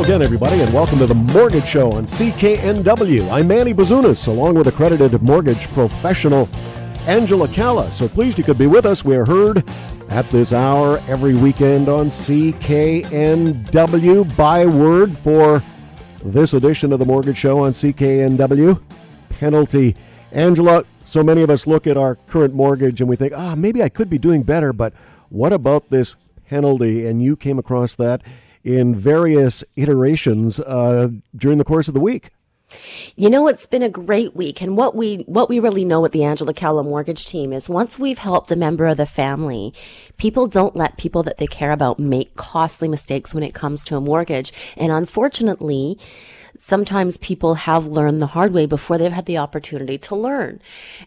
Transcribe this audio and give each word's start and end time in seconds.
Again, 0.00 0.22
everybody, 0.22 0.62
and 0.62 0.72
welcome 0.72 0.98
to 1.00 1.06
the 1.06 1.14
Mortgage 1.14 1.68
Show 1.68 1.92
on 1.92 2.04
CKNW. 2.04 3.30
I'm 3.30 3.46
Manny 3.46 3.74
Bazunas, 3.74 4.28
along 4.28 4.54
with 4.54 4.66
accredited 4.66 5.22
mortgage 5.22 5.68
professional 5.68 6.48
Angela 7.06 7.46
Calla. 7.46 7.92
So 7.92 8.08
pleased 8.08 8.38
you 8.38 8.44
could 8.44 8.56
be 8.56 8.66
with 8.66 8.86
us. 8.86 9.04
We're 9.04 9.26
heard 9.26 9.62
at 10.08 10.28
this 10.30 10.54
hour 10.54 11.02
every 11.06 11.34
weekend 11.34 11.90
on 11.90 12.06
CKNW. 12.06 13.04
By 14.38 14.64
word 14.64 15.14
for 15.14 15.62
this 16.24 16.54
edition 16.54 16.94
of 16.94 16.98
the 16.98 17.04
Mortgage 17.04 17.36
Show 17.36 17.58
on 17.58 17.72
CKNW, 17.72 18.82
penalty. 19.28 19.96
Angela, 20.32 20.84
so 21.04 21.22
many 21.22 21.42
of 21.42 21.50
us 21.50 21.66
look 21.66 21.86
at 21.86 21.98
our 21.98 22.14
current 22.14 22.54
mortgage 22.54 23.02
and 23.02 23.10
we 23.10 23.16
think, 23.16 23.34
ah, 23.36 23.54
maybe 23.54 23.82
I 23.82 23.90
could 23.90 24.08
be 24.08 24.16
doing 24.18 24.44
better, 24.44 24.72
but 24.72 24.94
what 25.28 25.52
about 25.52 25.90
this 25.90 26.16
penalty? 26.48 27.06
And 27.06 27.22
you 27.22 27.36
came 27.36 27.58
across 27.58 27.96
that 27.96 28.22
in 28.64 28.94
various 28.94 29.64
iterations 29.76 30.60
uh, 30.60 31.08
during 31.34 31.58
the 31.58 31.64
course 31.64 31.88
of 31.88 31.94
the 31.94 32.00
week. 32.00 32.30
You 33.16 33.30
know, 33.30 33.48
it's 33.48 33.66
been 33.66 33.82
a 33.82 33.88
great 33.88 34.36
week. 34.36 34.62
And 34.62 34.76
what 34.76 34.94
we, 34.94 35.18
what 35.26 35.48
we 35.48 35.58
really 35.58 35.84
know 35.84 36.04
at 36.04 36.12
the 36.12 36.24
Angela 36.24 36.54
Calla 36.54 36.84
mortgage 36.84 37.26
team 37.26 37.52
is 37.52 37.68
once 37.68 37.98
we've 37.98 38.18
helped 38.18 38.52
a 38.52 38.56
member 38.56 38.86
of 38.86 38.96
the 38.96 39.06
family, 39.06 39.74
people 40.16 40.46
don't 40.46 40.76
let 40.76 40.96
people 40.96 41.22
that 41.24 41.38
they 41.38 41.46
care 41.46 41.72
about 41.72 41.98
make 41.98 42.36
costly 42.36 42.86
mistakes 42.86 43.34
when 43.34 43.42
it 43.42 43.54
comes 43.54 43.84
to 43.84 43.96
a 43.96 44.00
mortgage. 44.00 44.52
And 44.76 44.92
unfortunately, 44.92 45.98
sometimes 46.70 47.16
people 47.16 47.54
have 47.54 47.84
learned 47.84 48.22
the 48.22 48.28
hard 48.28 48.52
way 48.52 48.64
before 48.64 48.96
they've 48.96 49.10
had 49.10 49.26
the 49.26 49.38
opportunity 49.38 49.98
to 49.98 50.14
learn. 50.14 50.60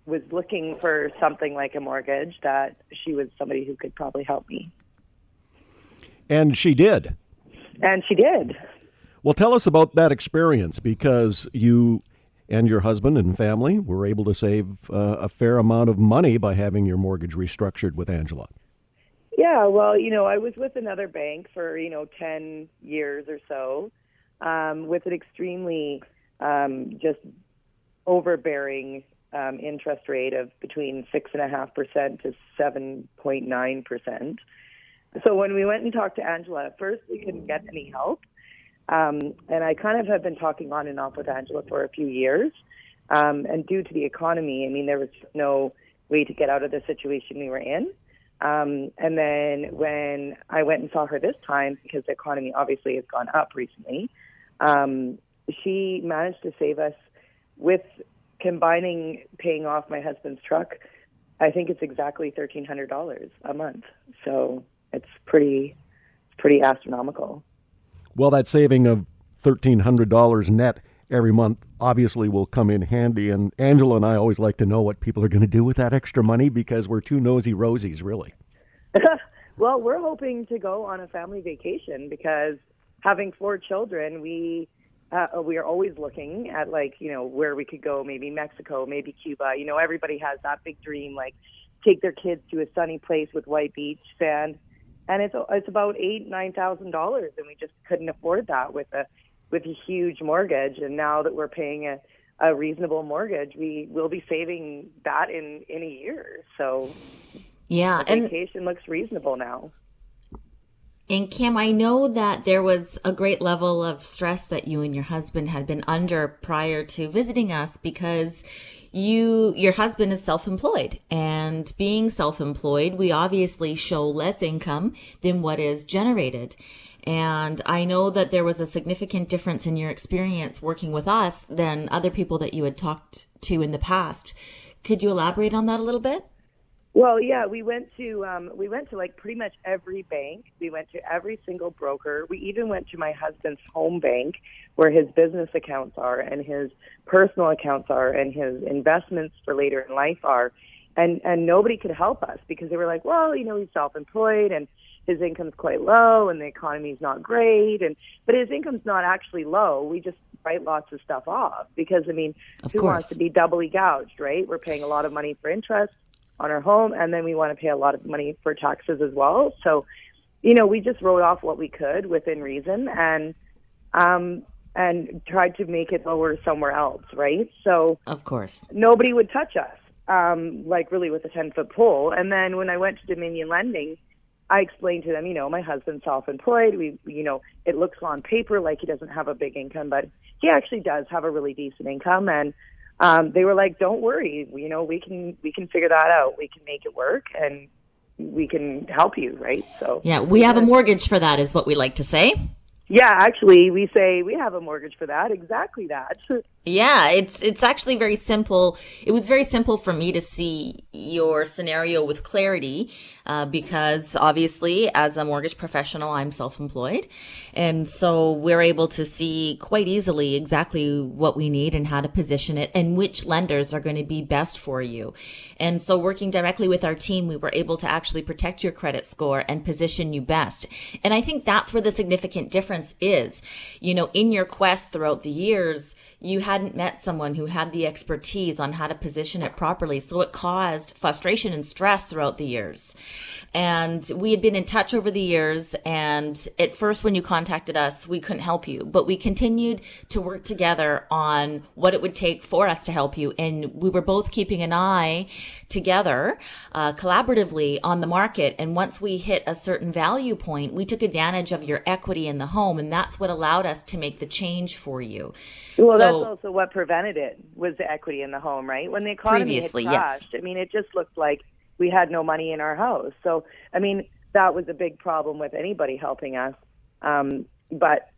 was 0.06 0.22
looking 0.30 0.78
for 0.80 1.10
something 1.18 1.54
like 1.54 1.74
a 1.74 1.80
mortgage, 1.80 2.36
that 2.44 2.76
she 3.04 3.12
was 3.12 3.26
somebody 3.36 3.64
who 3.64 3.74
could 3.74 3.94
probably 3.96 4.22
help 4.22 4.48
me. 4.48 4.70
And 6.28 6.56
she 6.56 6.74
did. 6.74 7.16
And 7.82 8.02
she 8.08 8.14
did. 8.14 8.56
Well, 9.22 9.34
tell 9.34 9.54
us 9.54 9.66
about 9.66 9.94
that 9.94 10.12
experience 10.12 10.80
because 10.80 11.48
you 11.52 12.02
and 12.48 12.68
your 12.68 12.80
husband 12.80 13.16
and 13.16 13.36
family 13.36 13.78
were 13.78 14.06
able 14.06 14.24
to 14.24 14.34
save 14.34 14.66
uh, 14.90 14.94
a 14.94 15.28
fair 15.28 15.58
amount 15.58 15.88
of 15.88 15.98
money 15.98 16.38
by 16.38 16.54
having 16.54 16.86
your 16.86 16.96
mortgage 16.96 17.34
restructured 17.34 17.94
with 17.94 18.10
Angela. 18.10 18.48
Yeah, 19.38 19.66
well, 19.66 19.98
you 19.98 20.10
know, 20.10 20.26
I 20.26 20.38
was 20.38 20.54
with 20.56 20.76
another 20.76 21.08
bank 21.08 21.48
for, 21.54 21.78
you 21.78 21.88
know, 21.88 22.06
10 22.18 22.68
years 22.82 23.26
or 23.28 23.38
so 23.48 23.90
um, 24.40 24.86
with 24.86 25.06
an 25.06 25.12
extremely 25.12 26.02
um, 26.40 26.98
just 27.00 27.20
overbearing 28.06 29.04
um, 29.32 29.58
interest 29.60 30.08
rate 30.08 30.34
of 30.34 30.50
between 30.60 31.06
6.5% 31.12 32.22
to 32.22 32.34
7.9%. 32.58 34.36
So 35.24 35.34
when 35.34 35.54
we 35.54 35.64
went 35.64 35.84
and 35.84 35.92
talked 35.92 36.16
to 36.16 36.28
Angela, 36.28 36.66
at 36.66 36.78
first 36.78 37.02
we 37.10 37.18
couldn't 37.18 37.46
get 37.46 37.64
any 37.68 37.90
help. 37.90 38.20
Um, 38.88 39.34
and 39.48 39.62
I 39.62 39.74
kind 39.74 40.00
of 40.00 40.06
have 40.06 40.22
been 40.22 40.36
talking 40.36 40.72
on 40.72 40.86
and 40.86 40.98
off 40.98 41.16
with 41.16 41.28
Angela 41.28 41.62
for 41.68 41.84
a 41.84 41.88
few 41.88 42.06
years. 42.06 42.52
Um, 43.10 43.46
and 43.46 43.66
due 43.66 43.82
to 43.82 43.94
the 43.94 44.04
economy, 44.04 44.66
I 44.66 44.72
mean, 44.72 44.86
there 44.86 44.98
was 44.98 45.10
no 45.34 45.74
way 46.08 46.24
to 46.24 46.32
get 46.32 46.48
out 46.48 46.62
of 46.62 46.70
the 46.70 46.82
situation 46.86 47.38
we 47.38 47.48
were 47.48 47.58
in. 47.58 47.92
Um, 48.40 48.90
and 48.98 49.16
then 49.16 49.68
when 49.70 50.36
I 50.50 50.62
went 50.62 50.82
and 50.82 50.90
saw 50.92 51.06
her 51.06 51.20
this 51.20 51.36
time, 51.46 51.78
because 51.82 52.04
the 52.06 52.12
economy 52.12 52.52
obviously 52.56 52.96
has 52.96 53.04
gone 53.10 53.28
up 53.34 53.50
recently, 53.54 54.10
um, 54.60 55.18
she 55.62 56.00
managed 56.02 56.42
to 56.42 56.52
save 56.58 56.78
us 56.78 56.94
with 57.56 57.82
combining 58.40 59.24
paying 59.38 59.66
off 59.66 59.88
my 59.88 60.00
husband's 60.00 60.40
truck. 60.42 60.74
I 61.40 61.50
think 61.50 61.70
it's 61.70 61.82
exactly 61.82 62.30
thirteen 62.30 62.64
hundred 62.64 62.88
dollars 62.88 63.30
a 63.44 63.54
month. 63.54 63.84
So 64.24 64.64
it's 64.92 65.08
pretty, 65.26 65.76
pretty 66.38 66.60
astronomical. 66.60 67.42
Well, 68.14 68.30
that 68.30 68.46
saving 68.46 68.86
of 68.86 69.06
thirteen 69.38 69.80
hundred 69.80 70.08
dollars 70.08 70.50
net 70.50 70.80
every 71.10 71.32
month 71.32 71.58
obviously 71.80 72.28
will 72.28 72.46
come 72.46 72.70
in 72.70 72.82
handy. 72.82 73.30
And 73.30 73.52
Angela 73.58 73.96
and 73.96 74.06
I 74.06 74.16
always 74.16 74.38
like 74.38 74.56
to 74.58 74.66
know 74.66 74.80
what 74.80 75.00
people 75.00 75.22
are 75.22 75.28
going 75.28 75.42
to 75.42 75.46
do 75.46 75.62
with 75.62 75.76
that 75.76 75.92
extra 75.92 76.24
money 76.24 76.48
because 76.48 76.88
we're 76.88 77.00
two 77.00 77.20
nosy 77.20 77.52
rosies, 77.52 78.02
really. 78.02 78.32
well, 79.58 79.80
we're 79.80 80.00
hoping 80.00 80.46
to 80.46 80.58
go 80.58 80.84
on 80.84 81.00
a 81.00 81.08
family 81.08 81.40
vacation 81.40 82.08
because 82.08 82.56
having 83.00 83.32
four 83.32 83.58
children, 83.58 84.20
we 84.20 84.68
uh, 85.12 85.42
we 85.42 85.58
are 85.58 85.64
always 85.64 85.92
looking 85.98 86.48
at 86.48 86.70
like 86.70 86.94
you 86.98 87.12
know 87.12 87.24
where 87.24 87.54
we 87.54 87.64
could 87.64 87.82
go, 87.82 88.02
maybe 88.02 88.30
Mexico, 88.30 88.86
maybe 88.86 89.14
Cuba. 89.22 89.52
You 89.56 89.66
know, 89.66 89.76
everybody 89.76 90.18
has 90.18 90.38
that 90.42 90.60
big 90.64 90.80
dream, 90.80 91.14
like 91.14 91.34
take 91.84 92.00
their 92.00 92.12
kids 92.12 92.40
to 92.50 92.62
a 92.62 92.66
sunny 92.74 92.98
place 92.98 93.28
with 93.34 93.46
white 93.46 93.74
beach 93.74 94.00
sand, 94.18 94.58
and 95.12 95.22
it's 95.22 95.34
it's 95.50 95.68
about 95.68 95.96
eight 95.98 96.26
nine 96.28 96.52
thousand 96.52 96.90
dollars, 96.90 97.32
and 97.36 97.46
we 97.46 97.54
just 97.60 97.72
couldn't 97.86 98.08
afford 98.08 98.46
that 98.46 98.72
with 98.72 98.86
a 98.94 99.04
with 99.50 99.64
a 99.66 99.76
huge 99.86 100.22
mortgage. 100.22 100.78
And 100.78 100.96
now 100.96 101.22
that 101.22 101.34
we're 101.34 101.48
paying 101.48 101.86
a 101.86 101.98
a 102.40 102.54
reasonable 102.54 103.02
mortgage, 103.02 103.54
we 103.56 103.86
will 103.90 104.08
be 104.08 104.24
saving 104.28 104.90
that 105.04 105.30
in 105.30 105.64
in 105.68 105.82
a 105.82 105.88
year. 105.88 106.44
So 106.56 106.90
yeah, 107.68 108.02
and 108.06 108.22
vacation 108.22 108.64
looks 108.64 108.88
reasonable 108.88 109.36
now. 109.36 109.70
And 111.10 111.30
Kim, 111.30 111.58
I 111.58 111.72
know 111.72 112.08
that 112.08 112.46
there 112.46 112.62
was 112.62 112.98
a 113.04 113.12
great 113.12 113.42
level 113.42 113.84
of 113.84 114.04
stress 114.04 114.46
that 114.46 114.66
you 114.66 114.80
and 114.80 114.94
your 114.94 115.04
husband 115.04 115.50
had 115.50 115.66
been 115.66 115.84
under 115.86 116.26
prior 116.26 116.84
to 116.84 117.08
visiting 117.08 117.52
us 117.52 117.76
because 117.76 118.42
you 118.92 119.54
your 119.56 119.72
husband 119.72 120.12
is 120.12 120.22
self-employed 120.22 120.98
and 121.10 121.72
being 121.78 122.10
self-employed 122.10 122.94
we 122.94 123.10
obviously 123.10 123.74
show 123.74 124.06
less 124.08 124.42
income 124.42 124.94
than 125.22 125.42
what 125.42 125.58
is 125.58 125.84
generated 125.84 126.54
and 127.04 127.60
I 127.66 127.84
know 127.84 128.10
that 128.10 128.30
there 128.30 128.44
was 128.44 128.60
a 128.60 128.66
significant 128.66 129.28
difference 129.28 129.66
in 129.66 129.76
your 129.76 129.90
experience 129.90 130.62
working 130.62 130.92
with 130.92 131.08
us 131.08 131.44
than 131.48 131.88
other 131.90 132.10
people 132.10 132.38
that 132.38 132.54
you 132.54 132.64
had 132.64 132.76
talked 132.76 133.26
to 133.42 133.60
in 133.60 133.72
the 133.72 133.78
past. 133.78 134.34
Could 134.84 135.02
you 135.02 135.10
elaborate 135.10 135.52
on 135.52 135.66
that 135.66 135.80
a 135.80 135.82
little 135.82 136.00
bit? 136.00 136.24
Well, 136.94 137.18
yeah, 137.20 137.46
we 137.46 137.62
went 137.62 137.88
to 137.96 138.24
um, 138.26 138.50
we 138.54 138.68
went 138.68 138.90
to 138.90 138.96
like 138.96 139.16
pretty 139.16 139.38
much 139.38 139.54
every 139.64 140.02
bank. 140.02 140.44
We 140.60 140.68
went 140.68 140.90
to 140.92 141.00
every 141.10 141.40
single 141.46 141.70
broker. 141.70 142.26
We 142.28 142.38
even 142.38 142.68
went 142.68 142.88
to 142.90 142.98
my 142.98 143.12
husband's 143.12 143.60
home 143.72 143.98
bank, 143.98 144.34
where 144.74 144.90
his 144.90 145.08
business 145.16 145.48
accounts 145.54 145.96
are 145.96 146.20
and 146.20 146.44
his 146.44 146.70
personal 147.06 147.48
accounts 147.48 147.88
are 147.88 148.10
and 148.10 148.34
his 148.34 148.62
investments 148.64 149.34
for 149.44 149.54
later 149.54 149.80
in 149.80 149.94
life 149.94 150.18
are, 150.22 150.52
and 150.94 151.22
and 151.24 151.46
nobody 151.46 151.78
could 151.78 151.92
help 151.92 152.22
us 152.22 152.38
because 152.46 152.68
they 152.68 152.76
were 152.76 152.86
like, 152.86 153.06
well, 153.06 153.34
you 153.34 153.44
know, 153.44 153.56
he's 153.56 153.68
self-employed 153.72 154.52
and 154.52 154.68
his 155.06 155.20
income's 155.22 155.54
quite 155.56 155.80
low 155.80 156.28
and 156.28 156.42
the 156.42 156.46
economy's 156.46 157.00
not 157.00 157.22
great, 157.22 157.80
and 157.80 157.96
but 158.26 158.34
his 158.34 158.50
income's 158.50 158.84
not 158.84 159.02
actually 159.02 159.44
low. 159.44 159.82
We 159.82 160.00
just 160.00 160.18
write 160.44 160.62
lots 160.62 160.92
of 160.92 161.00
stuff 161.02 161.26
off 161.26 161.68
because 161.74 162.04
I 162.06 162.12
mean, 162.12 162.34
of 162.62 162.70
who 162.70 162.80
course. 162.80 162.92
wants 162.92 163.08
to 163.08 163.14
be 163.14 163.30
doubly 163.30 163.68
gouged, 163.68 164.20
right? 164.20 164.46
We're 164.46 164.58
paying 164.58 164.82
a 164.82 164.86
lot 164.86 165.06
of 165.06 165.12
money 165.14 165.38
for 165.40 165.48
interest 165.48 165.94
on 166.40 166.50
our 166.50 166.60
home, 166.60 166.92
and 166.92 167.12
then 167.12 167.24
we 167.24 167.34
want 167.34 167.50
to 167.50 167.60
pay 167.60 167.68
a 167.68 167.76
lot 167.76 167.94
of 167.94 168.04
money 168.04 168.36
for 168.42 168.54
taxes 168.54 169.00
as 169.00 169.12
well. 169.14 169.54
So, 169.62 169.86
you 170.42 170.54
know, 170.54 170.66
we 170.66 170.80
just 170.80 171.00
wrote 171.00 171.22
off 171.22 171.42
what 171.42 171.58
we 171.58 171.68
could 171.68 172.06
within 172.06 172.42
reason, 172.42 172.88
and 172.88 173.34
um, 173.94 174.42
and 174.74 175.20
tried 175.26 175.56
to 175.56 175.66
make 175.66 175.92
it 175.92 176.04
lower 176.06 176.38
somewhere 176.44 176.72
else, 176.72 177.04
right? 177.14 177.48
So, 177.62 177.98
of 178.06 178.24
course, 178.24 178.64
nobody 178.72 179.12
would 179.12 179.30
touch 179.30 179.56
us, 179.56 179.76
um, 180.08 180.66
like 180.66 180.90
really 180.90 181.10
with 181.10 181.24
a 181.24 181.28
ten 181.28 181.52
foot 181.52 181.70
pole. 181.70 182.12
And 182.16 182.32
then 182.32 182.56
when 182.56 182.70
I 182.70 182.76
went 182.76 182.98
to 183.00 183.06
Dominion 183.06 183.48
Lending. 183.48 183.96
I 184.50 184.60
explained 184.60 185.04
to 185.04 185.12
them, 185.12 185.24
you 185.24 185.32
know, 185.32 185.48
my 185.48 185.62
husband's 185.62 186.04
self-employed. 186.04 186.76
We, 186.76 186.98
you 187.06 187.22
know, 187.22 187.40
it 187.64 187.74
looks 187.74 187.96
on 188.02 188.20
paper 188.20 188.60
like 188.60 188.80
he 188.80 188.86
doesn't 188.86 189.08
have 189.08 189.26
a 189.26 189.34
big 189.34 189.56
income, 189.56 189.88
but 189.88 190.10
he 190.42 190.50
actually 190.50 190.80
does 190.80 191.06
have 191.08 191.24
a 191.24 191.30
really 191.30 191.54
decent 191.54 191.88
income. 191.88 192.28
And 192.28 192.52
um, 193.00 193.32
they 193.32 193.44
were 193.44 193.54
like, 193.54 193.78
"Don't 193.78 194.00
worry, 194.00 194.48
you 194.54 194.68
know, 194.68 194.84
we 194.84 195.00
can 195.00 195.36
we 195.42 195.52
can 195.52 195.68
figure 195.68 195.88
that 195.88 196.10
out. 196.10 196.36
We 196.38 196.48
can 196.48 196.62
make 196.64 196.84
it 196.84 196.94
work, 196.94 197.26
and 197.38 197.68
we 198.18 198.46
can 198.46 198.86
help 198.86 199.18
you, 199.18 199.36
right?" 199.40 199.64
So 199.80 200.00
yeah, 200.04 200.20
we 200.20 200.42
have 200.42 200.56
a 200.56 200.62
mortgage 200.62 201.08
for 201.08 201.18
that, 201.18 201.40
is 201.40 201.54
what 201.54 201.66
we 201.66 201.74
like 201.74 201.96
to 201.96 202.04
say. 202.04 202.34
Yeah, 202.88 203.08
actually, 203.08 203.70
we 203.70 203.90
say 203.96 204.22
we 204.22 204.34
have 204.34 204.54
a 204.54 204.60
mortgage 204.60 204.96
for 204.98 205.06
that. 205.06 205.30
Exactly 205.30 205.86
that. 205.88 206.18
Yeah, 206.64 207.08
it's 207.10 207.36
it's 207.42 207.64
actually 207.64 207.96
very 207.96 208.14
simple. 208.14 208.78
It 209.04 209.10
was 209.10 209.26
very 209.26 209.42
simple 209.42 209.76
for 209.76 209.92
me 209.92 210.12
to 210.12 210.20
see 210.20 210.84
your 210.92 211.44
scenario 211.44 212.04
with 212.04 212.22
clarity 212.22 212.92
uh, 213.26 213.46
because 213.46 214.14
obviously, 214.14 214.88
as 214.94 215.16
a 215.16 215.24
mortgage 215.24 215.58
professional, 215.58 216.12
I'm 216.12 216.30
self-employed, 216.30 217.08
and 217.52 217.88
so 217.88 218.30
we're 218.30 218.60
able 218.60 218.86
to 218.88 219.04
see 219.04 219.58
quite 219.60 219.88
easily 219.88 220.36
exactly 220.36 221.00
what 221.00 221.36
we 221.36 221.50
need 221.50 221.74
and 221.74 221.84
how 221.84 222.00
to 222.00 222.08
position 222.08 222.56
it 222.56 222.70
and 222.76 222.96
which 222.96 223.24
lenders 223.24 223.74
are 223.74 223.80
going 223.80 223.96
to 223.96 224.04
be 224.04 224.22
best 224.22 224.56
for 224.60 224.80
you. 224.80 225.14
And 225.56 225.82
so, 225.82 225.98
working 225.98 226.30
directly 226.30 226.68
with 226.68 226.84
our 226.84 226.94
team, 226.94 227.26
we 227.26 227.36
were 227.36 227.50
able 227.52 227.76
to 227.78 227.92
actually 227.92 228.22
protect 228.22 228.62
your 228.62 228.72
credit 228.72 229.04
score 229.04 229.44
and 229.48 229.64
position 229.64 230.12
you 230.12 230.20
best. 230.20 230.66
And 231.02 231.12
I 231.12 231.22
think 231.22 231.44
that's 231.44 231.72
where 231.72 231.82
the 231.82 231.90
significant 231.90 232.52
difference 232.52 232.94
is. 233.00 233.42
You 233.80 233.94
know, 233.94 234.10
in 234.14 234.30
your 234.30 234.44
quest 234.44 234.92
throughout 234.92 235.24
the 235.24 235.30
years 235.30 235.96
you 236.22 236.40
hadn't 236.40 236.76
met 236.76 237.00
someone 237.00 237.34
who 237.34 237.46
had 237.46 237.72
the 237.72 237.86
expertise 237.86 238.60
on 238.60 238.72
how 238.72 238.86
to 238.86 238.94
position 238.94 239.42
it 239.42 239.56
properly. 239.56 239.98
So 239.98 240.20
it 240.20 240.32
caused 240.32 240.96
frustration 240.96 241.52
and 241.52 241.66
stress 241.66 242.04
throughout 242.04 242.38
the 242.38 242.46
years. 242.46 242.94
And 243.54 244.08
we 244.14 244.30
had 244.30 244.40
been 244.40 244.56
in 244.56 244.64
touch 244.64 244.94
over 244.94 245.10
the 245.10 245.20
years. 245.20 245.74
And 245.84 246.48
at 246.58 246.74
first, 246.74 247.04
when 247.04 247.14
you 247.14 247.22
contacted 247.22 247.76
us, 247.76 248.06
we 248.06 248.20
couldn't 248.20 248.42
help 248.42 248.66
you, 248.66 248.84
but 248.84 249.06
we 249.06 249.16
continued 249.16 249.82
to 250.10 250.20
work 250.20 250.44
together 250.44 251.06
on 251.10 251.64
what 251.74 251.92
it 251.92 252.00
would 252.00 252.14
take 252.14 252.44
for 252.44 252.66
us 252.68 252.84
to 252.84 252.92
help 252.92 253.18
you. 253.18 253.34
And 253.38 253.74
we 253.74 253.90
were 253.90 254.00
both 254.00 254.30
keeping 254.30 254.62
an 254.62 254.72
eye 254.72 255.26
together, 255.68 256.38
uh, 256.72 256.92
collaboratively 256.92 257.80
on 257.82 258.00
the 258.00 258.06
market. 258.06 258.54
And 258.58 258.76
once 258.76 259.00
we 259.00 259.18
hit 259.18 259.42
a 259.46 259.54
certain 259.54 259.92
value 259.92 260.36
point, 260.36 260.72
we 260.72 260.86
took 260.86 261.02
advantage 261.02 261.52
of 261.52 261.64
your 261.64 261.82
equity 261.84 262.28
in 262.28 262.38
the 262.38 262.46
home. 262.46 262.78
And 262.78 262.92
that's 262.92 263.18
what 263.18 263.28
allowed 263.28 263.66
us 263.66 263.82
to 263.84 263.98
make 263.98 264.20
the 264.20 264.26
change 264.26 264.76
for 264.76 265.02
you. 265.02 265.34
Well, 265.76 265.98
so, 265.98 266.11
that's 266.18 266.28
also 266.28 266.50
what 266.50 266.70
prevented 266.70 267.16
it 267.16 267.38
was 267.54 267.76
the 267.76 267.90
equity 267.90 268.22
in 268.22 268.30
the 268.30 268.40
home, 268.40 268.68
right? 268.68 268.90
When 268.90 269.04
the 269.04 269.10
economy 269.10 269.60
had 269.60 269.70
crashed, 269.70 270.28
yes. 270.32 270.40
I 270.40 270.42
mean, 270.42 270.56
it 270.56 270.70
just 270.70 270.94
looked 270.94 271.16
like 271.16 271.42
we 271.78 271.90
had 271.90 272.10
no 272.10 272.22
money 272.22 272.52
in 272.52 272.60
our 272.60 272.76
house. 272.76 273.12
So, 273.22 273.44
I 273.72 273.78
mean, 273.78 274.06
that 274.32 274.54
was 274.54 274.68
a 274.68 274.74
big 274.74 274.98
problem 274.98 275.38
with 275.38 275.54
anybody 275.54 275.96
helping 275.96 276.36
us. 276.36 276.54
Um, 277.02 277.46
but 277.70 278.10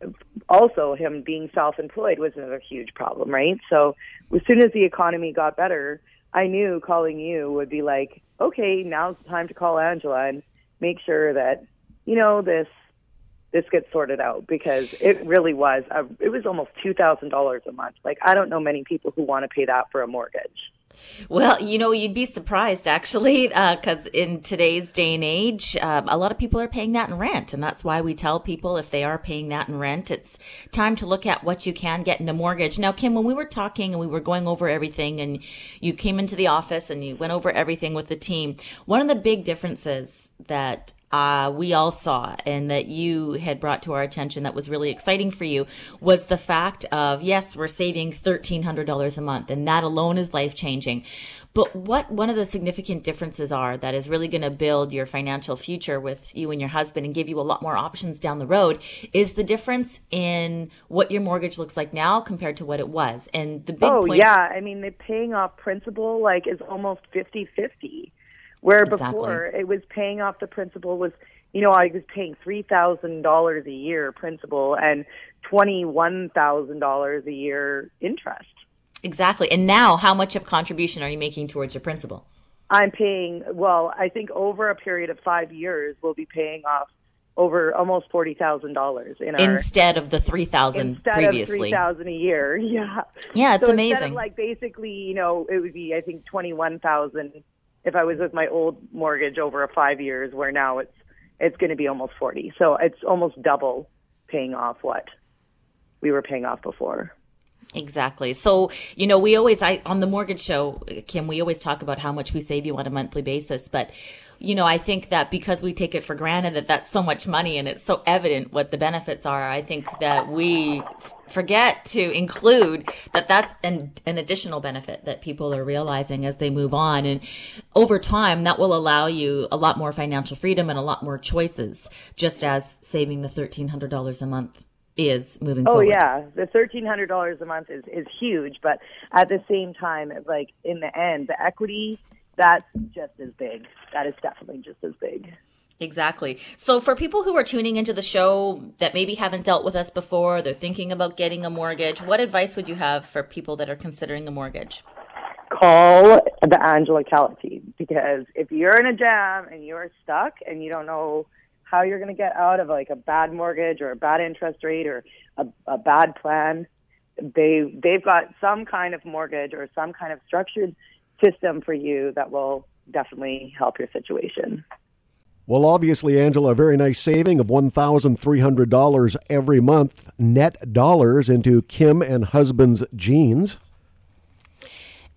also 0.49 0.95
him 0.95 1.23
being 1.23 1.49
self-employed 1.53 2.19
was 2.19 2.33
another 2.35 2.59
huge 2.59 2.93
problem, 2.93 3.29
right? 3.29 3.57
So, 3.69 3.95
as 4.33 4.41
soon 4.45 4.61
as 4.61 4.71
the 4.73 4.83
economy 4.83 5.31
got 5.31 5.55
better, 5.55 6.01
I 6.33 6.47
knew 6.47 6.81
calling 6.85 7.19
you 7.19 7.51
would 7.53 7.69
be 7.69 7.81
like, 7.81 8.21
okay, 8.39 8.83
now's 8.85 9.15
the 9.23 9.29
time 9.29 9.47
to 9.47 9.53
call 9.53 9.79
Angela 9.79 10.27
and 10.27 10.43
make 10.81 10.99
sure 11.05 11.33
that 11.33 11.63
you 12.05 12.15
know 12.15 12.41
this 12.41 12.67
this 13.55 13.65
gets 13.71 13.89
sorted 13.89 14.19
out 14.19 14.45
because 14.47 14.87
it 14.99 15.15
really 15.25 15.53
was 15.53 15.83
a, 15.89 16.01
it 16.19 16.29
was 16.35 16.45
almost 16.45 16.71
two 16.83 16.93
thousand 16.93 17.29
dollars 17.29 17.63
a 17.65 17.71
month. 17.71 17.95
Like 18.03 18.19
I 18.21 18.33
don't 18.35 18.49
know 18.49 18.59
many 18.59 18.83
people 18.83 19.09
who 19.15 19.23
want 19.23 19.43
to 19.45 19.47
pay 19.47 19.65
that 19.65 19.85
for 19.91 20.01
a 20.01 20.07
mortgage. 20.07 20.59
Well, 21.27 21.61
you 21.61 21.77
know, 21.77 21.91
you'd 21.91 22.13
be 22.13 22.25
surprised 22.25 22.87
actually, 22.87 23.47
because 23.47 24.05
uh, 24.05 24.09
in 24.13 24.41
today's 24.41 24.91
day 24.91 25.13
and 25.15 25.23
age, 25.23 25.75
um, 25.81 26.07
a 26.07 26.17
lot 26.17 26.31
of 26.31 26.37
people 26.37 26.59
are 26.59 26.69
paying 26.69 26.93
that 26.93 27.09
in 27.09 27.17
rent. 27.17 27.53
And 27.53 27.61
that's 27.61 27.83
why 27.83 28.01
we 28.01 28.13
tell 28.15 28.39
people 28.39 28.77
if 28.77 28.89
they 28.91 29.03
are 29.03 29.17
paying 29.17 29.49
that 29.49 29.67
in 29.67 29.77
rent, 29.77 30.09
it's 30.09 30.37
time 30.71 30.95
to 30.97 31.05
look 31.05 31.25
at 31.25 31.43
what 31.43 31.65
you 31.65 31.73
can 31.73 32.03
get 32.03 32.21
in 32.21 32.29
a 32.29 32.33
mortgage. 32.33 32.79
Now, 32.79 32.93
Kim, 32.93 33.13
when 33.13 33.25
we 33.25 33.33
were 33.33 33.45
talking 33.45 33.91
and 33.91 33.99
we 33.99 34.07
were 34.07 34.21
going 34.21 34.47
over 34.47 34.69
everything 34.69 35.19
and 35.19 35.43
you 35.81 35.93
came 35.93 36.17
into 36.17 36.35
the 36.35 36.47
office 36.47 36.89
and 36.89 37.03
you 37.03 37.17
went 37.17 37.33
over 37.33 37.51
everything 37.51 37.93
with 37.93 38.07
the 38.07 38.15
team, 38.15 38.55
one 38.85 39.01
of 39.01 39.09
the 39.09 39.15
big 39.15 39.43
differences 39.43 40.29
that 40.47 40.93
uh, 41.11 41.51
we 41.55 41.73
all 41.73 41.91
saw 41.91 42.35
and 42.45 42.69
that 42.71 42.87
you 42.87 43.33
had 43.33 43.59
brought 43.59 43.83
to 43.83 43.93
our 43.93 44.01
attention 44.01 44.43
that 44.43 44.53
was 44.55 44.69
really 44.69 44.89
exciting 44.89 45.31
for 45.31 45.45
you 45.45 45.65
was 46.01 46.25
the 46.25 46.37
fact 46.37 46.83
of 46.91 47.21
yes, 47.21 47.55
we're 47.55 47.67
saving 47.67 48.11
$1,300 48.11 49.17
a 49.17 49.21
month 49.21 49.49
and 49.49 49.67
that 49.67 49.83
alone 49.83 50.17
is 50.17 50.33
life 50.33 50.55
changing. 50.55 51.03
But 51.53 51.73
what 51.73 52.11
one 52.11 52.29
of 52.29 52.35
the 52.35 52.43
significant 52.43 53.03
differences 53.05 53.49
are 53.53 53.77
that 53.77 53.95
is 53.95 54.09
really 54.09 54.27
going 54.27 54.41
to 54.41 54.49
build 54.49 54.91
your 54.91 55.05
financial 55.05 55.55
future 55.55 56.01
with 56.01 56.35
you 56.35 56.51
and 56.51 56.59
your 56.59 56.69
husband 56.69 57.05
and 57.05 57.15
give 57.15 57.29
you 57.29 57.39
a 57.39 57.43
lot 57.43 57.61
more 57.61 57.77
options 57.77 58.19
down 58.19 58.39
the 58.39 58.45
road 58.47 58.79
is 59.13 59.33
the 59.33 59.43
difference 59.43 60.01
in 60.11 60.69
what 60.89 61.11
your 61.11 61.21
mortgage 61.21 61.57
looks 61.57 61.77
like 61.77 61.93
now 61.93 62.19
compared 62.19 62.57
to 62.57 62.65
what 62.65 62.81
it 62.81 62.89
was. 62.89 63.29
And 63.33 63.65
the 63.65 63.71
big 63.73 63.83
Oh, 63.89 64.05
point- 64.05 64.17
yeah. 64.17 64.35
I 64.35 64.59
mean, 64.59 64.81
the 64.81 64.91
paying 64.91 65.33
off 65.33 65.55
principal 65.55 66.21
like 66.21 66.45
is 66.45 66.59
almost 66.67 67.01
50-50. 67.13 68.11
Where 68.65 68.81
Exactly. 68.81 69.05
before 69.05 69.45
it 69.45 69.67
was 69.67 69.81
paying 69.89 70.21
off 70.21 70.39
the 70.39 70.47
principal 70.47 70.97
was, 70.97 71.11
you 71.53 71.61
know, 71.61 71.69
I 71.69 71.91
was 71.93 72.01
paying 72.07 72.35
three 72.43 72.63
thousand 72.63 73.21
dollars 73.21 73.67
a 73.67 73.71
year 73.71 74.11
principal 74.11 74.75
and 74.75 75.05
twenty 75.43 75.85
one 75.85 76.31
thousand 76.33 76.79
dollars 76.79 77.27
a 77.27 77.31
year 77.31 77.91
interest. 78.01 78.49
Exactly. 79.03 79.51
And 79.51 79.67
now, 79.67 79.97
how 79.97 80.15
much 80.15 80.35
of 80.35 80.45
contribution 80.45 81.03
are 81.03 81.09
you 81.09 81.17
making 81.19 81.45
towards 81.47 81.75
your 81.75 81.81
principal? 81.81 82.25
I'm 82.71 82.89
paying 82.89 83.43
well, 83.53 83.93
I 83.99 84.09
think 84.09 84.31
over 84.31 84.71
a 84.71 84.75
period 84.75 85.11
of 85.11 85.19
five 85.19 85.53
years 85.53 85.95
we'll 86.01 86.15
be 86.15 86.25
paying 86.25 86.65
off 86.65 86.87
over 87.37 87.71
almost 87.75 88.09
forty 88.09 88.33
thousand 88.33 88.73
dollars 88.73 89.17
in 89.19 89.35
our 89.35 89.57
Instead 89.57 89.97
of 89.97 90.09
the 90.09 90.19
three 90.19 90.45
thousand 90.45 90.95
instead 90.95 91.23
of 91.23 91.47
three 91.47 91.69
thousand 91.69 92.07
a 92.07 92.11
year. 92.11 92.57
Yeah. 92.75 93.01
yeah, 93.35 93.53
it's 93.53 93.65
so 93.67 93.71
amazing. 93.71 94.15
like 94.15 94.35
basically, 94.35 94.89
you 94.89 95.13
know, 95.13 95.45
it 95.51 95.59
would 95.59 95.73
be 95.73 95.93
I 95.93 96.01
think 96.01 96.25
twenty 96.25 96.53
one 96.53 96.79
thousand 96.79 97.43
if 97.85 97.95
I 97.95 98.03
was 98.03 98.17
with 98.19 98.33
my 98.33 98.47
old 98.47 98.77
mortgage 98.91 99.37
over 99.37 99.63
a 99.63 99.69
five 99.73 100.01
years, 100.01 100.33
where 100.33 100.51
now 100.51 100.79
it's 100.79 100.93
it's 101.39 101.55
going 101.57 101.69
to 101.69 101.75
be 101.75 101.87
almost 101.87 102.13
forty. 102.19 102.51
So 102.57 102.75
it's 102.75 103.03
almost 103.07 103.41
double 103.41 103.89
paying 104.27 104.53
off 104.53 104.77
what 104.81 105.05
we 106.01 106.11
were 106.11 106.21
paying 106.21 106.45
off 106.45 106.61
before. 106.61 107.13
Exactly. 107.73 108.33
So, 108.33 108.71
you 108.95 109.05
know, 109.07 109.17
we 109.17 109.35
always, 109.35 109.61
I, 109.61 109.81
on 109.85 109.99
the 109.99 110.07
mortgage 110.07 110.39
show, 110.39 110.83
Kim, 111.07 111.27
we 111.27 111.41
always 111.41 111.59
talk 111.59 111.81
about 111.81 111.99
how 111.99 112.11
much 112.11 112.33
we 112.33 112.39
save 112.39 112.65
you 112.65 112.77
on 112.77 112.87
a 112.87 112.89
monthly 112.89 113.21
basis. 113.21 113.67
But, 113.67 113.91
you 114.39 114.55
know, 114.55 114.65
I 114.65 114.77
think 114.77 115.09
that 115.09 115.29
because 115.29 115.61
we 115.61 115.73
take 115.73 115.93
it 115.93 116.03
for 116.03 116.15
granted 116.15 116.53
that 116.53 116.67
that's 116.67 116.89
so 116.89 117.03
much 117.03 117.27
money 117.27 117.57
and 117.57 117.67
it's 117.67 117.83
so 117.83 118.01
evident 118.05 118.53
what 118.53 118.71
the 118.71 118.77
benefits 118.77 119.25
are, 119.25 119.49
I 119.49 119.61
think 119.61 119.87
that 119.99 120.29
we 120.29 120.81
forget 121.29 121.85
to 121.85 122.11
include 122.11 122.89
that 123.13 123.27
that's 123.27 123.53
an, 123.63 123.93
an 124.05 124.17
additional 124.17 124.59
benefit 124.59 125.05
that 125.05 125.21
people 125.21 125.53
are 125.53 125.63
realizing 125.63 126.25
as 126.25 126.37
they 126.37 126.49
move 126.49 126.73
on. 126.73 127.05
And 127.05 127.21
over 127.75 127.99
time, 127.99 128.43
that 128.43 128.59
will 128.59 128.75
allow 128.75 129.07
you 129.07 129.47
a 129.51 129.57
lot 129.57 129.77
more 129.77 129.93
financial 129.93 130.35
freedom 130.35 130.69
and 130.69 130.79
a 130.79 130.81
lot 130.81 131.03
more 131.03 131.17
choices, 131.17 131.87
just 132.15 132.43
as 132.43 132.77
saving 132.81 133.21
the 133.21 133.29
$1,300 133.29 134.21
a 134.21 134.25
month 134.25 134.61
is 134.97 135.39
moving 135.41 135.65
forward. 135.65 135.87
Oh 135.87 135.89
forward. 135.89 135.89
yeah, 135.89 136.23
the 136.35 136.45
thirteen 136.45 136.85
hundred 136.85 137.07
dollars 137.07 137.41
a 137.41 137.45
month 137.45 137.69
is 137.69 137.83
is 137.91 138.07
huge, 138.17 138.59
but 138.63 138.79
at 139.11 139.27
the 139.27 139.43
same 139.49 139.73
time, 139.73 140.13
like 140.25 140.51
in 140.63 140.79
the 140.79 140.97
end, 140.97 141.27
the 141.27 141.41
equity 141.41 141.99
that's 142.37 142.65
just 142.93 143.13
as 143.19 143.29
big. 143.37 143.65
That 143.93 144.07
is 144.07 144.13
definitely 144.21 144.61
just 144.61 144.83
as 144.83 144.93
big. 144.99 145.33
Exactly. 145.79 146.39
So 146.55 146.79
for 146.79 146.95
people 146.95 147.23
who 147.23 147.35
are 147.35 147.43
tuning 147.43 147.75
into 147.75 147.91
the 147.91 148.01
show 148.01 148.61
that 148.79 148.93
maybe 148.93 149.15
haven't 149.15 149.43
dealt 149.43 149.65
with 149.65 149.75
us 149.75 149.89
before, 149.89 150.41
they're 150.41 150.53
thinking 150.53 150.91
about 150.91 151.17
getting 151.17 151.45
a 151.45 151.49
mortgage, 151.49 152.01
what 152.01 152.21
advice 152.21 152.55
would 152.55 152.69
you 152.69 152.75
have 152.75 153.05
for 153.05 153.23
people 153.23 153.57
that 153.57 153.69
are 153.69 153.75
considering 153.75 154.27
a 154.27 154.31
mortgage? 154.31 154.83
Call 155.49 156.21
the 156.41 156.65
Angela 156.65 157.03
Calla 157.03 157.35
team 157.41 157.73
because 157.77 158.25
if 158.35 158.51
you're 158.51 158.77
in 158.79 158.85
a 158.85 158.93
jam 158.93 159.47
and 159.51 159.65
you're 159.65 159.91
stuck 160.03 160.35
and 160.47 160.63
you 160.63 160.71
don't 160.71 160.85
know 160.85 161.27
how 161.63 161.81
you're 161.81 161.99
going 161.99 162.09
to 162.09 162.17
get 162.17 162.35
out 162.35 162.59
of 162.59 162.67
like 162.67 162.89
a 162.89 162.95
bad 162.95 163.33
mortgage 163.33 163.81
or 163.81 163.91
a 163.91 163.95
bad 163.95 164.21
interest 164.21 164.63
rate 164.63 164.87
or 164.87 165.03
a, 165.37 165.45
a 165.67 165.77
bad 165.77 166.15
plan, 166.15 166.67
they 167.17 167.71
they've 167.83 168.03
got 168.03 168.33
some 168.41 168.65
kind 168.65 168.93
of 168.93 169.03
mortgage 169.05 169.53
or 169.53 169.69
some 169.75 169.93
kind 169.93 170.11
of 170.13 170.19
structured 170.25 170.75
system 171.23 171.61
for 171.61 171.73
you 171.73 172.11
that 172.15 172.31
will 172.31 172.67
definitely 172.91 173.53
help 173.57 173.77
your 173.79 173.89
situation. 173.93 174.63
Well, 175.47 175.63
obviously, 175.63 176.19
Angela, 176.19 176.51
a 176.51 176.55
very 176.55 176.75
nice 176.75 176.99
saving 176.99 177.39
of 177.39 177.47
$1,300 177.47 179.15
every 179.29 179.61
month, 179.61 180.09
net 180.17 180.73
dollars 180.73 181.29
into 181.29 181.61
Kim 181.63 182.01
and 182.01 182.25
husband's 182.25 182.83
jeans. 182.95 183.57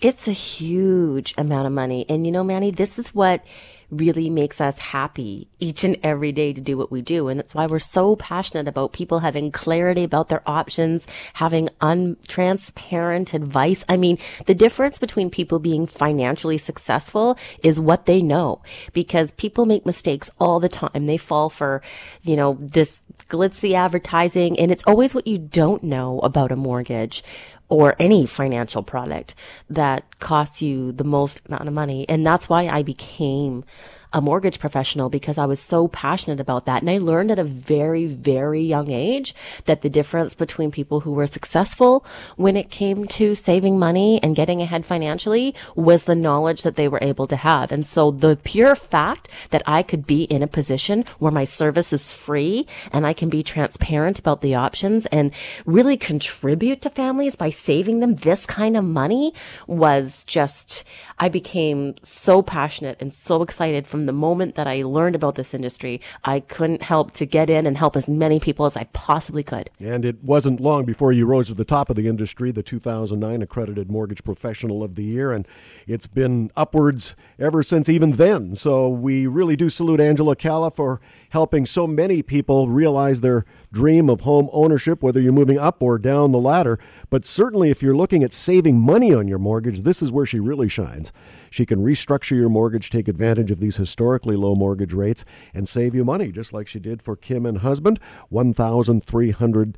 It's 0.02 0.28
a 0.28 0.32
huge 0.32 1.35
amount 1.38 1.66
of 1.66 1.73
money. 1.73 2.04
And 2.11 2.26
you 2.26 2.32
know, 2.32 2.44
Manny, 2.44 2.70
this 2.70 2.99
is 2.99 3.14
what 3.14 3.42
really 3.90 4.28
makes 4.28 4.61
us 4.61 4.78
happy 4.78 5.49
each 5.59 5.85
and 5.85 5.97
every 6.02 6.33
day 6.33 6.52
to 6.52 6.61
do 6.61 6.76
what 6.76 6.90
we 6.90 7.00
do. 7.00 7.28
And 7.28 7.38
that's 7.38 7.54
why 7.54 7.66
we're 7.66 7.78
so 7.78 8.16
passionate 8.16 8.68
about 8.68 8.92
people 8.92 9.21
having 9.21 9.50
clarity 9.50 10.04
about 10.04 10.28
their 10.28 10.42
options, 10.47 11.07
having 11.35 11.68
untransparent 11.80 13.33
advice. 13.33 13.85
I 13.88 13.97
mean, 13.97 14.18
the 14.47 14.54
difference 14.54 14.99
between 14.99 15.30
people 15.30 15.59
being 15.59 15.87
financially 15.87 16.59
successful 16.59 17.38
is 17.62 17.80
what 17.80 18.07
they 18.07 18.21
know 18.21 18.62
because 18.92 19.30
people 19.33 19.64
make 19.66 19.87
mistakes 19.87 20.30
all 20.38 20.61
the 20.61 20.68
time. 20.68 21.07
They 21.07 21.16
fall 21.16 21.49
for, 21.49 21.83
you 22.23 22.37
know, 22.37 22.59
this 22.61 23.00
glitzy 23.28 23.75
advertising 23.75 24.59
and 24.59 24.71
it's 24.71 24.85
always 24.85 25.14
what 25.14 25.26
you 25.26 25.38
don't 25.38 25.83
know 25.83 26.18
about 26.21 26.52
a 26.52 26.57
mortgage 26.57 27.23
or 27.68 27.94
any 27.98 28.26
financial 28.26 28.82
product 28.82 29.34
that 29.68 30.18
costs 30.20 30.62
you 30.62 30.92
the 30.92 31.04
most 31.04 31.40
amount 31.46 31.68
of 31.68 31.75
money. 31.75 32.08
And 32.08 32.26
that's 32.26 32.48
why 32.48 32.68
I 32.68 32.82
became 32.82 33.64
a 34.12 34.20
mortgage 34.20 34.58
professional 34.58 35.08
because 35.08 35.38
I 35.38 35.46
was 35.46 35.60
so 35.60 35.88
passionate 35.88 36.40
about 36.40 36.64
that. 36.64 36.80
And 36.80 36.90
I 36.90 36.98
learned 36.98 37.30
at 37.30 37.38
a 37.38 37.44
very, 37.44 38.06
very 38.06 38.62
young 38.62 38.90
age 38.90 39.34
that 39.66 39.82
the 39.82 39.90
difference 39.90 40.34
between 40.34 40.70
people 40.70 41.00
who 41.00 41.12
were 41.12 41.26
successful 41.26 42.04
when 42.36 42.56
it 42.56 42.70
came 42.70 43.06
to 43.08 43.34
saving 43.34 43.78
money 43.78 44.20
and 44.22 44.36
getting 44.36 44.62
ahead 44.62 44.86
financially 44.86 45.54
was 45.74 46.04
the 46.04 46.14
knowledge 46.14 46.62
that 46.62 46.76
they 46.76 46.88
were 46.88 46.98
able 47.02 47.26
to 47.26 47.36
have. 47.36 47.70
And 47.70 47.84
so 47.84 48.10
the 48.10 48.36
pure 48.42 48.74
fact 48.74 49.28
that 49.50 49.62
I 49.66 49.82
could 49.82 50.06
be 50.06 50.22
in 50.24 50.42
a 50.42 50.48
position 50.48 51.04
where 51.18 51.32
my 51.32 51.44
service 51.44 51.92
is 51.92 52.12
free 52.12 52.66
and 52.92 53.06
I 53.06 53.12
can 53.12 53.28
be 53.28 53.42
transparent 53.42 54.18
about 54.18 54.40
the 54.40 54.54
options 54.54 55.06
and 55.06 55.32
really 55.66 55.96
contribute 55.96 56.80
to 56.82 56.90
families 56.90 57.36
by 57.36 57.50
saving 57.50 58.00
them 58.00 58.16
this 58.16 58.46
kind 58.46 58.76
of 58.76 58.84
money 58.84 59.34
was 59.66 60.24
just, 60.24 60.84
I 61.18 61.28
became 61.28 61.94
so 62.02 62.42
passionate 62.42 62.96
and 63.00 63.12
so 63.12 63.42
excited 63.42 63.86
from 63.86 63.97
the 64.06 64.12
moment 64.12 64.54
that 64.56 64.66
I 64.66 64.82
learned 64.82 65.14
about 65.14 65.34
this 65.34 65.54
industry. 65.54 66.00
I 66.24 66.40
couldn't 66.40 66.82
help 66.82 67.12
to 67.14 67.26
get 67.26 67.50
in 67.50 67.66
and 67.66 67.76
help 67.76 67.96
as 67.96 68.08
many 68.08 68.40
people 68.40 68.66
as 68.66 68.76
I 68.76 68.84
possibly 68.92 69.42
could. 69.42 69.70
And 69.80 70.04
it 70.04 70.22
wasn't 70.22 70.60
long 70.60 70.84
before 70.84 71.12
you 71.12 71.26
rose 71.26 71.48
to 71.48 71.54
the 71.54 71.64
top 71.64 71.90
of 71.90 71.96
the 71.96 72.08
industry, 72.08 72.50
the 72.50 72.62
2009 72.62 73.42
Accredited 73.42 73.90
Mortgage 73.90 74.24
Professional 74.24 74.82
of 74.82 74.94
the 74.94 75.04
Year, 75.04 75.32
and 75.32 75.46
it's 75.86 76.06
been 76.06 76.50
upwards 76.56 77.14
ever 77.38 77.62
since 77.62 77.88
even 77.88 78.12
then. 78.12 78.54
So 78.54 78.88
we 78.88 79.26
really 79.26 79.56
do 79.56 79.70
salute 79.70 80.00
Angela 80.00 80.36
Calla 80.36 80.70
for 80.70 81.00
helping 81.30 81.66
so 81.66 81.86
many 81.86 82.22
people 82.22 82.68
realize 82.68 83.20
their 83.20 83.44
dream 83.72 84.08
of 84.08 84.22
home 84.22 84.48
ownership, 84.52 85.02
whether 85.02 85.20
you're 85.20 85.32
moving 85.32 85.58
up 85.58 85.82
or 85.82 85.98
down 85.98 86.30
the 86.30 86.38
ladder. 86.38 86.78
But 87.10 87.25
certainly, 87.25 87.70
if 87.70 87.82
you're 87.82 87.96
looking 87.96 88.22
at 88.22 88.32
saving 88.32 88.78
money 88.80 89.12
on 89.14 89.28
your 89.28 89.38
mortgage, 89.38 89.82
this 89.82 90.02
is 90.02 90.12
where 90.12 90.26
she 90.26 90.40
really 90.40 90.68
shines. 90.68 91.12
She 91.50 91.66
can 91.66 91.84
restructure 91.84 92.37
your 92.37 92.48
mortgage, 92.48 92.90
take 92.90 93.08
advantage 93.08 93.50
of 93.50 93.60
these 93.60 93.76
historically 93.76 94.37
low 94.37 94.54
mortgage 94.54 94.92
rates, 94.92 95.25
and 95.54 95.68
save 95.68 95.94
you 95.94 96.04
money, 96.04 96.32
just 96.32 96.52
like 96.52 96.68
she 96.68 96.78
did 96.78 97.02
for 97.02 97.16
Kim 97.16 97.46
and 97.46 97.58
husband. 97.58 98.00
$1,300 98.32 99.75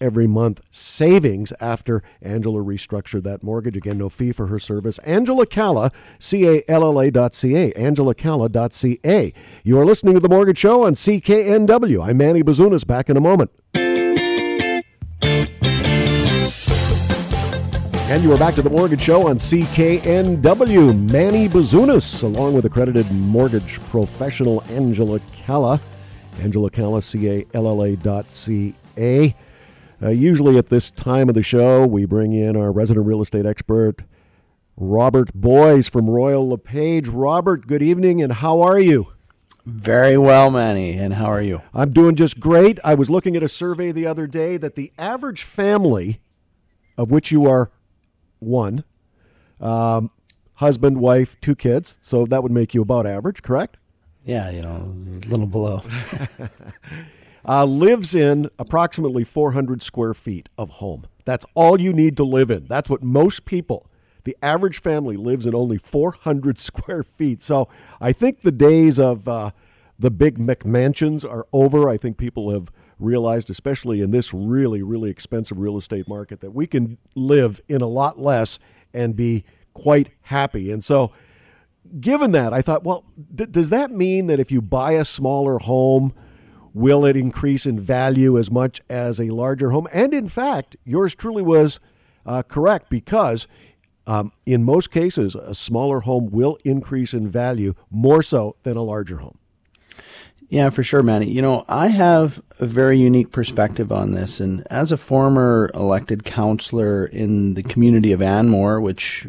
every 0.00 0.26
month 0.26 0.62
savings 0.70 1.52
after 1.60 2.02
Angela 2.20 2.62
restructured 2.62 3.22
that 3.24 3.42
mortgage. 3.42 3.76
Again, 3.76 3.98
no 3.98 4.08
fee 4.08 4.32
for 4.32 4.48
her 4.48 4.58
service. 4.58 4.98
Angela 5.00 5.46
Calla, 5.46 5.90
C 6.18 6.46
A 6.46 6.62
L 6.68 6.84
L 6.84 7.00
A 7.00 7.10
dot 7.10 7.34
C 7.34 7.56
A, 7.56 7.72
angelacalla.ca. 7.72 9.32
You 9.64 9.78
are 9.78 9.86
listening 9.86 10.14
to 10.14 10.20
The 10.20 10.28
Mortgage 10.28 10.58
Show 10.58 10.84
on 10.84 10.94
CKNW. 10.94 12.06
I'm 12.06 12.18
Manny 12.18 12.42
Bazunas, 12.42 12.86
back 12.86 13.08
in 13.08 13.16
a 13.16 13.20
moment. 13.20 13.50
And 18.10 18.22
you 18.22 18.32
are 18.32 18.38
back 18.38 18.54
to 18.54 18.62
the 18.62 18.70
Mortgage 18.70 19.02
Show 19.02 19.28
on 19.28 19.36
CKNW. 19.36 21.10
Manny 21.10 21.48
Bazunas, 21.48 22.22
along 22.22 22.54
with 22.54 22.64
accredited 22.64 23.10
mortgage 23.12 23.80
professional 23.82 24.62
Angela 24.68 25.20
Calla. 25.32 25.80
Angela 26.40 26.70
Calla, 26.70 27.02
C 27.02 27.28
A 27.28 27.46
L 27.54 27.66
L 27.66 27.82
A 27.82 27.96
dot 27.96 28.30
C 28.32 28.74
A. 28.98 29.34
Uh, 30.02 30.10
usually 30.10 30.58
at 30.58 30.68
this 30.68 30.90
time 30.90 31.28
of 31.28 31.34
the 31.34 31.42
show, 31.42 31.86
we 31.86 32.04
bring 32.04 32.32
in 32.32 32.56
our 32.56 32.70
resident 32.70 33.06
real 33.06 33.20
estate 33.20 33.46
expert, 33.46 34.02
Robert 34.76 35.34
Boies 35.34 35.88
from 35.88 36.08
Royal 36.08 36.48
LePage. 36.48 37.08
Robert, 37.08 37.66
good 37.66 37.82
evening, 37.82 38.22
and 38.22 38.32
how 38.32 38.60
are 38.60 38.78
you? 38.78 39.08
Very 39.66 40.16
well, 40.16 40.50
Manny. 40.50 40.96
And 40.96 41.14
how 41.14 41.26
are 41.26 41.42
you? 41.42 41.60
I'm 41.74 41.92
doing 41.92 42.14
just 42.14 42.40
great. 42.40 42.78
I 42.84 42.94
was 42.94 43.10
looking 43.10 43.36
at 43.36 43.42
a 43.42 43.48
survey 43.48 43.92
the 43.92 44.06
other 44.06 44.26
day 44.26 44.56
that 44.56 44.76
the 44.76 44.92
average 44.98 45.42
family, 45.42 46.20
of 46.96 47.10
which 47.10 47.32
you 47.32 47.46
are 47.46 47.70
one, 48.38 48.84
um, 49.60 50.10
husband, 50.54 50.98
wife, 50.98 51.36
two 51.40 51.54
kids, 51.54 51.98
so 52.00 52.24
that 52.26 52.42
would 52.42 52.52
make 52.52 52.72
you 52.72 52.82
about 52.82 53.06
average, 53.06 53.42
correct? 53.42 53.76
Yeah, 54.24 54.50
you 54.50 54.62
know, 54.62 54.94
a 55.22 55.28
little 55.28 55.46
below. 55.46 55.82
uh, 57.48 57.64
lives 57.64 58.14
in 58.14 58.50
approximately 58.58 59.24
400 59.24 59.82
square 59.82 60.12
feet 60.12 60.50
of 60.58 60.68
home. 60.68 61.06
That's 61.24 61.46
all 61.54 61.80
you 61.80 61.92
need 61.94 62.16
to 62.18 62.24
live 62.24 62.50
in. 62.50 62.66
That's 62.66 62.90
what 62.90 63.02
most 63.02 63.46
people, 63.46 63.90
the 64.24 64.36
average 64.42 64.80
family, 64.80 65.16
lives 65.16 65.46
in 65.46 65.54
only 65.54 65.78
400 65.78 66.58
square 66.58 67.02
feet. 67.02 67.42
So 67.42 67.68
I 68.00 68.12
think 68.12 68.42
the 68.42 68.52
days 68.52 69.00
of 69.00 69.26
uh, 69.26 69.50
the 69.98 70.10
big 70.10 70.38
McMansions 70.38 71.28
are 71.28 71.46
over. 71.52 71.88
I 71.88 71.96
think 71.96 72.18
people 72.18 72.50
have 72.50 72.70
realized, 72.98 73.48
especially 73.48 74.02
in 74.02 74.10
this 74.10 74.34
really, 74.34 74.82
really 74.82 75.10
expensive 75.10 75.58
real 75.58 75.78
estate 75.78 76.06
market, 76.06 76.40
that 76.40 76.50
we 76.50 76.66
can 76.66 76.98
live 77.14 77.62
in 77.68 77.80
a 77.80 77.86
lot 77.86 78.18
less 78.18 78.58
and 78.92 79.16
be 79.16 79.44
quite 79.72 80.10
happy. 80.22 80.70
And 80.70 80.84
so, 80.84 81.12
given 82.00 82.32
that, 82.32 82.52
I 82.52 82.60
thought, 82.60 82.84
well, 82.84 83.04
th- 83.34 83.50
does 83.50 83.70
that 83.70 83.90
mean 83.90 84.26
that 84.26 84.40
if 84.40 84.52
you 84.52 84.60
buy 84.60 84.92
a 84.92 85.04
smaller 85.04 85.58
home, 85.58 86.12
will 86.78 87.04
it 87.04 87.16
increase 87.16 87.66
in 87.66 87.78
value 87.78 88.38
as 88.38 88.50
much 88.50 88.80
as 88.88 89.20
a 89.20 89.30
larger 89.30 89.70
home? 89.70 89.88
And 89.92 90.14
in 90.14 90.28
fact, 90.28 90.76
yours 90.84 91.14
truly 91.14 91.42
was 91.42 91.80
uh, 92.24 92.42
correct 92.42 92.88
because 92.88 93.48
um, 94.06 94.32
in 94.46 94.64
most 94.64 94.90
cases, 94.90 95.34
a 95.34 95.54
smaller 95.54 96.00
home 96.00 96.30
will 96.30 96.56
increase 96.64 97.12
in 97.12 97.28
value 97.28 97.74
more 97.90 98.22
so 98.22 98.56
than 98.62 98.76
a 98.76 98.82
larger 98.82 99.18
home. 99.18 99.38
Yeah, 100.48 100.70
for 100.70 100.82
sure, 100.82 101.02
Manny. 101.02 101.30
You 101.30 101.42
know, 101.42 101.66
I 101.68 101.88
have 101.88 102.40
a 102.58 102.64
very 102.64 102.98
unique 102.98 103.32
perspective 103.32 103.92
on 103.92 104.12
this. 104.12 104.40
And 104.40 104.66
as 104.70 104.90
a 104.90 104.96
former 104.96 105.70
elected 105.74 106.24
councillor 106.24 107.04
in 107.04 107.52
the 107.52 107.62
community 107.62 108.12
of 108.12 108.22
Anmore, 108.22 108.80
which 108.80 109.26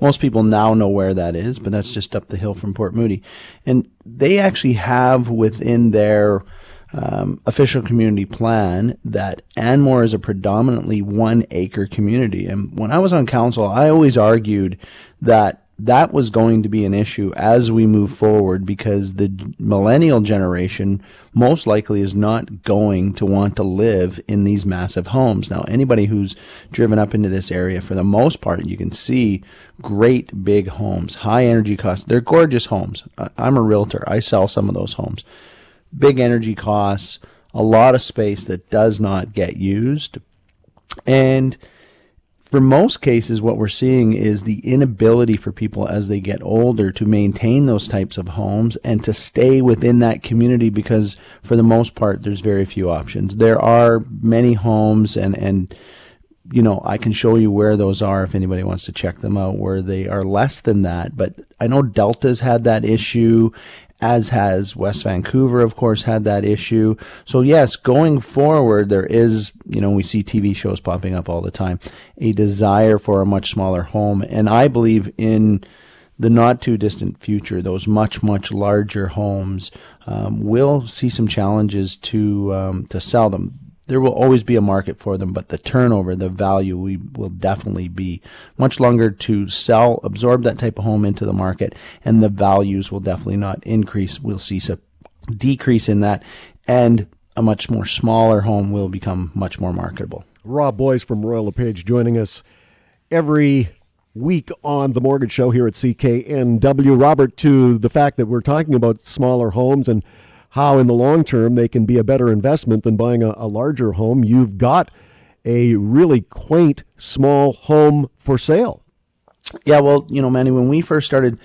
most 0.00 0.20
people 0.20 0.44
now 0.44 0.74
know 0.74 0.88
where 0.88 1.12
that 1.12 1.34
is, 1.34 1.58
but 1.58 1.72
that's 1.72 1.90
just 1.90 2.14
up 2.14 2.28
the 2.28 2.36
hill 2.36 2.54
from 2.54 2.72
Port 2.72 2.94
Moody. 2.94 3.20
And 3.66 3.90
they 4.06 4.38
actually 4.38 4.74
have 4.74 5.28
within 5.28 5.90
their 5.90 6.44
um, 6.92 7.40
official 7.46 7.82
community 7.82 8.24
plan 8.24 8.98
that 9.04 9.42
Anmore 9.56 10.04
is 10.04 10.14
a 10.14 10.18
predominantly 10.18 11.02
one 11.02 11.44
acre 11.50 11.86
community. 11.86 12.46
And 12.46 12.76
when 12.78 12.90
I 12.90 12.98
was 12.98 13.12
on 13.12 13.26
council, 13.26 13.66
I 13.66 13.88
always 13.88 14.18
argued 14.18 14.78
that 15.22 15.64
that 15.78 16.12
was 16.12 16.28
going 16.28 16.62
to 16.62 16.68
be 16.68 16.84
an 16.84 16.92
issue 16.92 17.32
as 17.36 17.70
we 17.70 17.86
move 17.86 18.14
forward 18.14 18.66
because 18.66 19.14
the 19.14 19.32
millennial 19.58 20.20
generation 20.20 21.02
most 21.32 21.66
likely 21.66 22.02
is 22.02 22.12
not 22.12 22.62
going 22.64 23.14
to 23.14 23.24
want 23.24 23.56
to 23.56 23.62
live 23.62 24.20
in 24.28 24.44
these 24.44 24.66
massive 24.66 25.08
homes. 25.08 25.48
Now, 25.48 25.64
anybody 25.68 26.04
who's 26.04 26.36
driven 26.70 26.98
up 26.98 27.14
into 27.14 27.30
this 27.30 27.50
area, 27.50 27.80
for 27.80 27.94
the 27.94 28.04
most 28.04 28.42
part, 28.42 28.66
you 28.66 28.76
can 28.76 28.92
see 28.92 29.42
great 29.80 30.44
big 30.44 30.68
homes, 30.68 31.14
high 31.16 31.46
energy 31.46 31.76
costs. 31.76 32.04
They're 32.04 32.20
gorgeous 32.20 32.66
homes. 32.66 33.04
I'm 33.38 33.56
a 33.56 33.62
realtor. 33.62 34.04
I 34.06 34.20
sell 34.20 34.48
some 34.48 34.68
of 34.68 34.74
those 34.74 34.94
homes. 34.94 35.24
Big 35.96 36.18
energy 36.18 36.54
costs, 36.54 37.18
a 37.52 37.62
lot 37.62 37.94
of 37.94 38.02
space 38.02 38.44
that 38.44 38.70
does 38.70 39.00
not 39.00 39.32
get 39.32 39.56
used. 39.56 40.18
And 41.06 41.56
for 42.50 42.60
most 42.60 43.00
cases, 43.00 43.40
what 43.40 43.56
we're 43.56 43.68
seeing 43.68 44.12
is 44.12 44.42
the 44.42 44.58
inability 44.60 45.36
for 45.36 45.52
people 45.52 45.86
as 45.86 46.08
they 46.08 46.18
get 46.18 46.42
older 46.42 46.90
to 46.90 47.04
maintain 47.04 47.66
those 47.66 47.86
types 47.86 48.18
of 48.18 48.28
homes 48.28 48.76
and 48.82 49.04
to 49.04 49.14
stay 49.14 49.62
within 49.62 50.00
that 50.00 50.24
community 50.24 50.68
because, 50.68 51.16
for 51.44 51.54
the 51.54 51.62
most 51.62 51.94
part, 51.94 52.22
there's 52.22 52.40
very 52.40 52.64
few 52.64 52.90
options. 52.90 53.36
There 53.36 53.60
are 53.60 54.04
many 54.20 54.54
homes, 54.54 55.16
and, 55.16 55.38
and 55.38 55.72
you 56.52 56.60
know, 56.60 56.82
I 56.84 56.98
can 56.98 57.12
show 57.12 57.36
you 57.36 57.52
where 57.52 57.76
those 57.76 58.02
are 58.02 58.24
if 58.24 58.34
anybody 58.34 58.64
wants 58.64 58.84
to 58.86 58.92
check 58.92 59.20
them 59.20 59.36
out, 59.36 59.56
where 59.56 59.80
they 59.80 60.08
are 60.08 60.24
less 60.24 60.60
than 60.60 60.82
that. 60.82 61.16
But 61.16 61.34
I 61.60 61.68
know 61.68 61.82
Delta's 61.82 62.40
had 62.40 62.64
that 62.64 62.84
issue, 62.84 63.52
as 64.00 64.30
has 64.30 64.74
West 64.74 65.04
Vancouver, 65.04 65.60
of 65.60 65.76
course, 65.76 66.02
had 66.02 66.24
that 66.24 66.44
issue. 66.44 66.96
So 67.24 67.40
yes, 67.42 67.76
going 67.76 68.20
forward, 68.20 68.88
there 68.88 69.06
is, 69.06 69.52
you 69.68 69.80
know, 69.80 69.90
we 69.90 70.02
see 70.02 70.22
TV 70.22 70.54
shows 70.56 70.80
popping 70.80 71.14
up 71.14 71.28
all 71.28 71.40
the 71.40 71.50
time, 71.50 71.78
a 72.18 72.32
desire 72.32 72.98
for 72.98 73.20
a 73.20 73.26
much 73.26 73.50
smaller 73.50 73.82
home. 73.82 74.22
And 74.22 74.48
I 74.48 74.68
believe 74.68 75.12
in 75.18 75.64
the 76.18 76.30
not 76.30 76.60
too 76.60 76.76
distant 76.76 77.22
future, 77.22 77.62
those 77.62 77.86
much, 77.86 78.22
much 78.22 78.52
larger 78.52 79.08
homes 79.08 79.70
um, 80.06 80.40
will 80.42 80.86
see 80.86 81.08
some 81.08 81.28
challenges 81.28 81.96
to, 81.96 82.54
um, 82.54 82.86
to 82.88 83.00
sell 83.00 83.30
them 83.30 83.58
there 83.90 84.00
will 84.00 84.12
always 84.12 84.44
be 84.44 84.54
a 84.54 84.60
market 84.60 85.00
for 85.00 85.18
them, 85.18 85.32
but 85.32 85.48
the 85.48 85.58
turnover, 85.58 86.14
the 86.14 86.28
value, 86.28 86.78
we 86.78 86.96
will 86.96 87.28
definitely 87.28 87.88
be 87.88 88.22
much 88.56 88.78
longer 88.78 89.10
to 89.10 89.48
sell, 89.48 89.98
absorb 90.04 90.44
that 90.44 90.60
type 90.60 90.78
of 90.78 90.84
home 90.84 91.04
into 91.04 91.26
the 91.26 91.32
market, 91.32 91.74
and 92.04 92.22
the 92.22 92.28
values 92.28 92.92
will 92.92 93.00
definitely 93.00 93.36
not 93.36 93.60
increase. 93.64 94.20
We'll 94.20 94.38
see 94.38 94.62
a 94.70 94.78
decrease 95.32 95.88
in 95.88 96.00
that, 96.02 96.22
and 96.68 97.08
a 97.36 97.42
much 97.42 97.68
more 97.68 97.84
smaller 97.84 98.42
home 98.42 98.70
will 98.70 98.88
become 98.88 99.32
much 99.34 99.58
more 99.58 99.72
marketable. 99.72 100.24
Rob 100.44 100.76
Boies 100.76 101.02
from 101.02 101.26
Royal 101.26 101.46
LePage 101.46 101.84
joining 101.84 102.16
us 102.16 102.44
every 103.10 103.70
week 104.14 104.50
on 104.62 104.92
the 104.92 105.00
Mortgage 105.00 105.32
Show 105.32 105.50
here 105.50 105.66
at 105.66 105.74
CKNW. 105.74 107.00
Robert, 107.00 107.36
to 107.38 107.76
the 107.76 107.90
fact 107.90 108.18
that 108.18 108.26
we're 108.26 108.40
talking 108.40 108.74
about 108.76 109.04
smaller 109.04 109.50
homes 109.50 109.88
and 109.88 110.04
how 110.50 110.78
in 110.78 110.86
the 110.86 110.94
long 110.94 111.24
term 111.24 111.54
they 111.54 111.68
can 111.68 111.86
be 111.86 111.98
a 111.98 112.04
better 112.04 112.30
investment 112.30 112.84
than 112.84 112.96
buying 112.96 113.22
a, 113.22 113.34
a 113.36 113.46
larger 113.46 113.92
home. 113.92 114.24
You've 114.24 114.58
got 114.58 114.90
a 115.44 115.74
really 115.76 116.20
quaint 116.22 116.84
small 116.96 117.54
home 117.54 118.10
for 118.18 118.38
sale. 118.38 118.82
Yeah, 119.64 119.80
well, 119.80 120.06
you 120.08 120.20
know, 120.20 120.30
Manny, 120.30 120.50
when 120.50 120.68
we 120.68 120.80
first 120.80 121.06
started 121.06 121.38